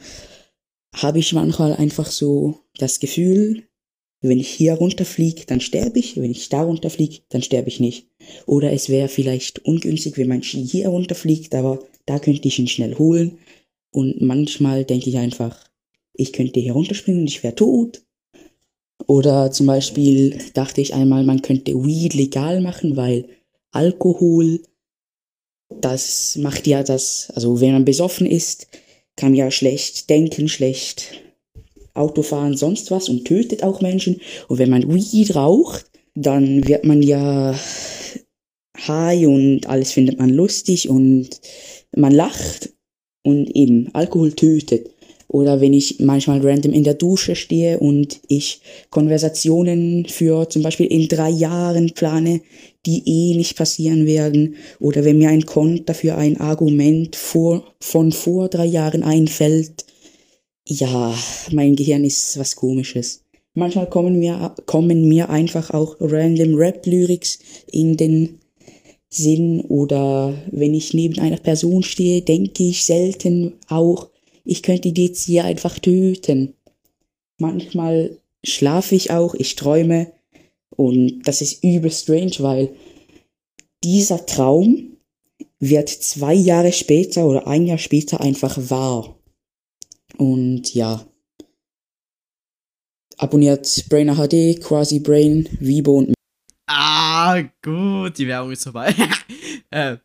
[0.93, 3.63] habe ich manchmal einfach so das Gefühl,
[4.29, 6.17] wenn ich hier runterfliege, dann sterbe ich.
[6.17, 8.07] Wenn ich da runterfliege, dann sterbe ich nicht.
[8.45, 12.67] Oder es wäre vielleicht ungünstig, wenn mein Ski hier runterfliegt, aber da könnte ich ihn
[12.67, 13.39] schnell holen.
[13.91, 15.69] Und manchmal denke ich einfach,
[16.13, 18.03] ich könnte hier runterspringen und ich wäre tot.
[19.07, 23.27] Oder zum Beispiel dachte ich einmal, man könnte Weed legal machen, weil
[23.71, 24.61] Alkohol,
[25.69, 28.67] das macht ja das, also wenn man besoffen ist,
[29.15, 31.24] kann man ja schlecht denken, schlecht
[31.95, 34.21] Autofahren, sonst was und tötet auch Menschen.
[34.47, 37.55] Und wenn man Weed raucht, dann wird man ja
[38.87, 41.29] high und alles findet man lustig und
[41.95, 42.73] man lacht
[43.23, 44.91] und eben Alkohol tötet.
[45.27, 50.85] Oder wenn ich manchmal random in der Dusche stehe und ich Konversationen für zum Beispiel
[50.85, 52.41] in drei Jahren plane,
[52.85, 54.55] die eh nicht passieren werden.
[54.79, 59.85] Oder wenn mir ein Konter für ein Argument vor, von vor drei Jahren einfällt,
[60.67, 61.15] ja,
[61.51, 63.23] mein Gehirn ist was komisches.
[63.53, 67.39] Manchmal kommen mir, kommen mir einfach auch random Rap-Lyrics
[67.71, 68.39] in den
[69.09, 74.09] Sinn oder wenn ich neben einer Person stehe, denke ich selten auch
[74.45, 76.53] ich könnte die jetzt hier einfach töten.
[77.39, 80.13] Manchmal schlafe ich auch, ich träume
[80.69, 82.69] und das ist übel strange, weil
[83.83, 84.97] dieser Traum
[85.59, 89.14] wird zwei Jahre später oder ein Jahr später einfach wahr.
[90.17, 91.05] Und ja.
[93.17, 96.13] Abonniert Brainer HD, Quasi Brain, Vibo und
[96.67, 98.93] Ah, gut, die Werbung ist vorbei.
[99.69, 99.97] äh,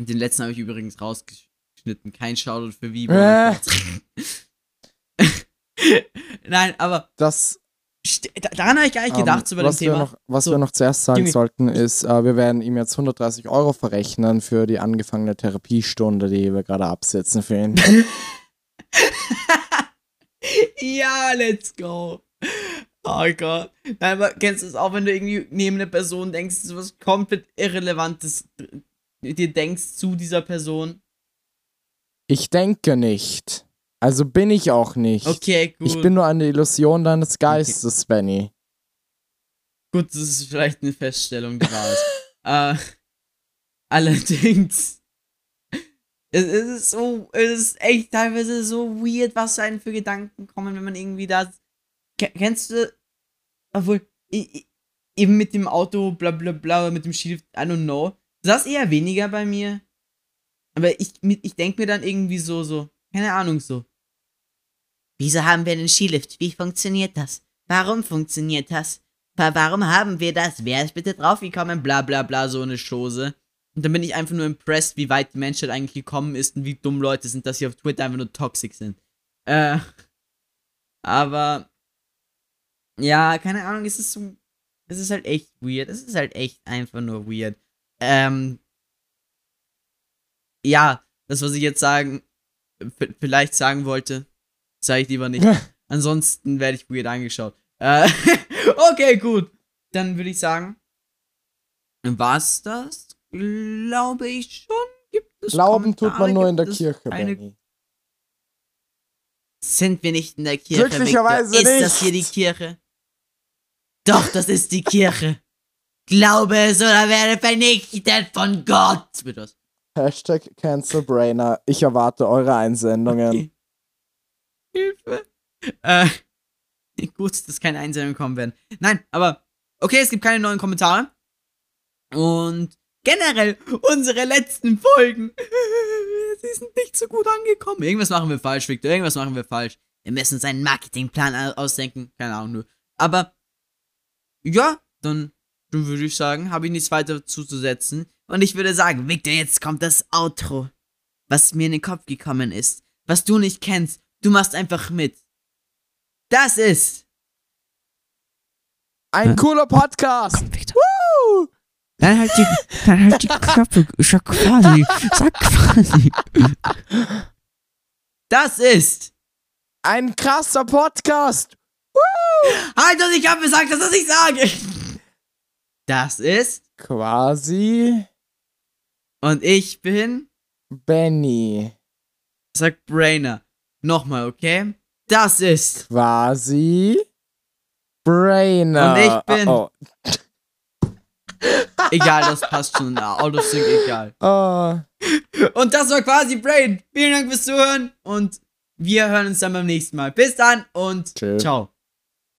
[0.00, 2.12] den letzten habe ich übrigens rausgeschnitten.
[2.12, 3.12] Kein Shoutout für Vibo.
[3.12, 3.54] Äh.
[6.48, 7.60] Nein, aber Das,
[8.56, 9.98] daran habe ich gar nicht gedacht, so dem was wir Thema.
[10.04, 10.50] noch, was So.
[10.52, 11.30] wir noch zuerst sagen Junge.
[11.32, 16.52] sollten, ist, äh, wir werden ihm jetzt 130 Euro verrechnen für die angefangene Therapiestunde, die
[16.54, 17.74] wir gerade absetzen für ihn.
[20.80, 22.22] ja, let's go.
[23.04, 23.70] Oh Gott.
[23.84, 26.98] Nein, aber kennst du es auch, wenn du irgendwie neben einer Person denkst, so was
[26.98, 28.48] komplett Irrelevantes
[29.22, 31.02] dir denkst zu dieser Person?
[32.26, 33.66] Ich denke nicht.
[34.00, 35.26] Also bin ich auch nicht.
[35.26, 35.88] Okay, gut.
[35.88, 38.50] Ich bin nur eine Illusion deines Geistes, Benny.
[39.92, 41.66] Gut, das ist vielleicht eine Feststellung, die
[42.44, 42.74] äh,
[43.90, 45.03] allerdings.
[46.34, 50.82] Es, ist so, es ist echt teilweise so weird, was einem für Gedanken kommen, wenn
[50.84, 51.52] man irgendwie da.
[52.18, 52.92] Ke- Kennst du.
[53.72, 54.00] Obwohl,
[54.32, 58.16] eben mit dem Auto, bla bla bla, mit dem Skilift, I don't know.
[58.42, 59.80] Das eher weniger bei mir.
[60.76, 63.84] Aber ich, ich denke mir dann irgendwie so, so, keine Ahnung, so.
[65.20, 66.40] Wieso haben wir einen Skilift?
[66.40, 67.42] Wie funktioniert das?
[67.68, 69.00] Warum funktioniert das?
[69.36, 70.64] Wa- Warum haben wir das?
[70.64, 71.82] Wer ist bitte draufgekommen?
[71.82, 73.34] Bla bla bla, so eine Chose.
[73.74, 76.64] Und dann bin ich einfach nur impressed, wie weit die Menschheit eigentlich gekommen ist und
[76.64, 79.00] wie dumm Leute sind, dass sie auf Twitter einfach nur toxic sind.
[79.46, 79.78] Äh.
[81.02, 81.70] Aber.
[83.00, 84.36] Ja, keine Ahnung, es ist so.
[84.86, 85.88] Es ist halt echt weird.
[85.88, 87.58] Es ist halt echt einfach nur weird.
[88.00, 88.60] Ähm.
[90.64, 92.22] Ja, das, was ich jetzt sagen,
[93.20, 94.26] vielleicht sagen wollte,
[94.82, 95.44] sage ich lieber nicht.
[95.88, 97.56] Ansonsten werde ich weird angeschaut.
[97.78, 98.08] Äh,
[98.92, 99.50] okay, gut.
[99.92, 100.76] Dann würde ich sagen,
[102.02, 103.13] war's das?
[103.34, 104.76] Glaube ich schon.
[105.10, 106.20] Gibt es Glauben tut Kommentare?
[106.20, 107.34] man nur in der Kirche, Eine...
[107.34, 107.56] Benny.
[109.64, 110.88] Sind wir nicht in der Kirche?
[110.88, 111.60] Glücklicherweise Victor?
[111.60, 111.84] Ist nicht.
[111.84, 112.78] das hier die Kirche?
[114.06, 115.40] Doch, das ist die Kirche.
[116.06, 119.24] Glaube es oder werde vernichtet von Gott.
[119.24, 119.56] Wird das?
[119.96, 121.62] Hashtag CancelBrainer.
[121.66, 123.28] Ich erwarte eure Einsendungen.
[123.28, 123.50] Okay.
[124.74, 125.26] Hilfe.
[125.82, 126.08] Äh,
[127.16, 128.52] gut, dass keine Einsendungen kommen werden.
[128.80, 129.44] Nein, aber
[129.80, 131.10] okay, es gibt keine neuen Kommentare.
[132.12, 135.32] Und generell unsere letzten Folgen,
[136.40, 137.82] sie sind nicht so gut angekommen.
[137.82, 138.90] Irgendwas machen wir falsch, Victor.
[138.90, 139.78] Irgendwas machen wir falsch.
[140.02, 142.12] Wir müssen uns einen Marketingplan au- ausdenken.
[142.18, 142.66] Keine Ahnung nur.
[142.96, 143.34] Aber
[144.42, 145.32] ja, dann,
[145.70, 148.06] dann würde ich sagen, habe ich nichts weiter zuzusetzen.
[148.26, 150.68] Und ich würde sagen, Victor, jetzt kommt das Outro
[151.28, 154.02] was mir in den Kopf gekommen ist, was du nicht kennst.
[154.20, 155.16] Du machst einfach mit.
[156.28, 157.06] Das ist.
[159.10, 160.44] Ein cooler Podcast.
[160.54, 160.76] Victor.
[160.76, 161.48] Woo!
[162.04, 162.46] Dann halt die,
[162.84, 163.86] dann halt die Klappe.
[163.98, 164.84] Sag quasi.
[165.14, 166.10] Sag quasi.
[168.30, 169.14] Das ist.
[169.82, 171.56] Ein krasser Podcast.
[172.76, 174.50] Halt und ich hab gesagt, dass das ich sage.
[175.86, 176.64] Das ist.
[176.76, 178.06] Quasi
[179.22, 180.28] Und ich bin.
[180.68, 181.72] Benny.
[182.54, 183.42] Sag Brainer.
[183.82, 184.74] Nochmal, okay?
[185.08, 185.88] Das ist.
[185.88, 187.00] Quasi
[188.04, 188.92] Brainer.
[188.92, 189.70] Und ich bin- Oh,
[191.90, 192.96] Egal, das passt schon.
[192.98, 194.14] Autosync, egal.
[194.20, 194.24] oh.
[194.24, 195.60] Oh.
[195.60, 196.82] Und das war quasi Brain.
[196.92, 198.40] Vielen Dank fürs Zuhören und
[198.76, 200.10] wir hören uns dann beim nächsten Mal.
[200.12, 201.36] Bis dann und Tschö.
[201.38, 201.73] ciao.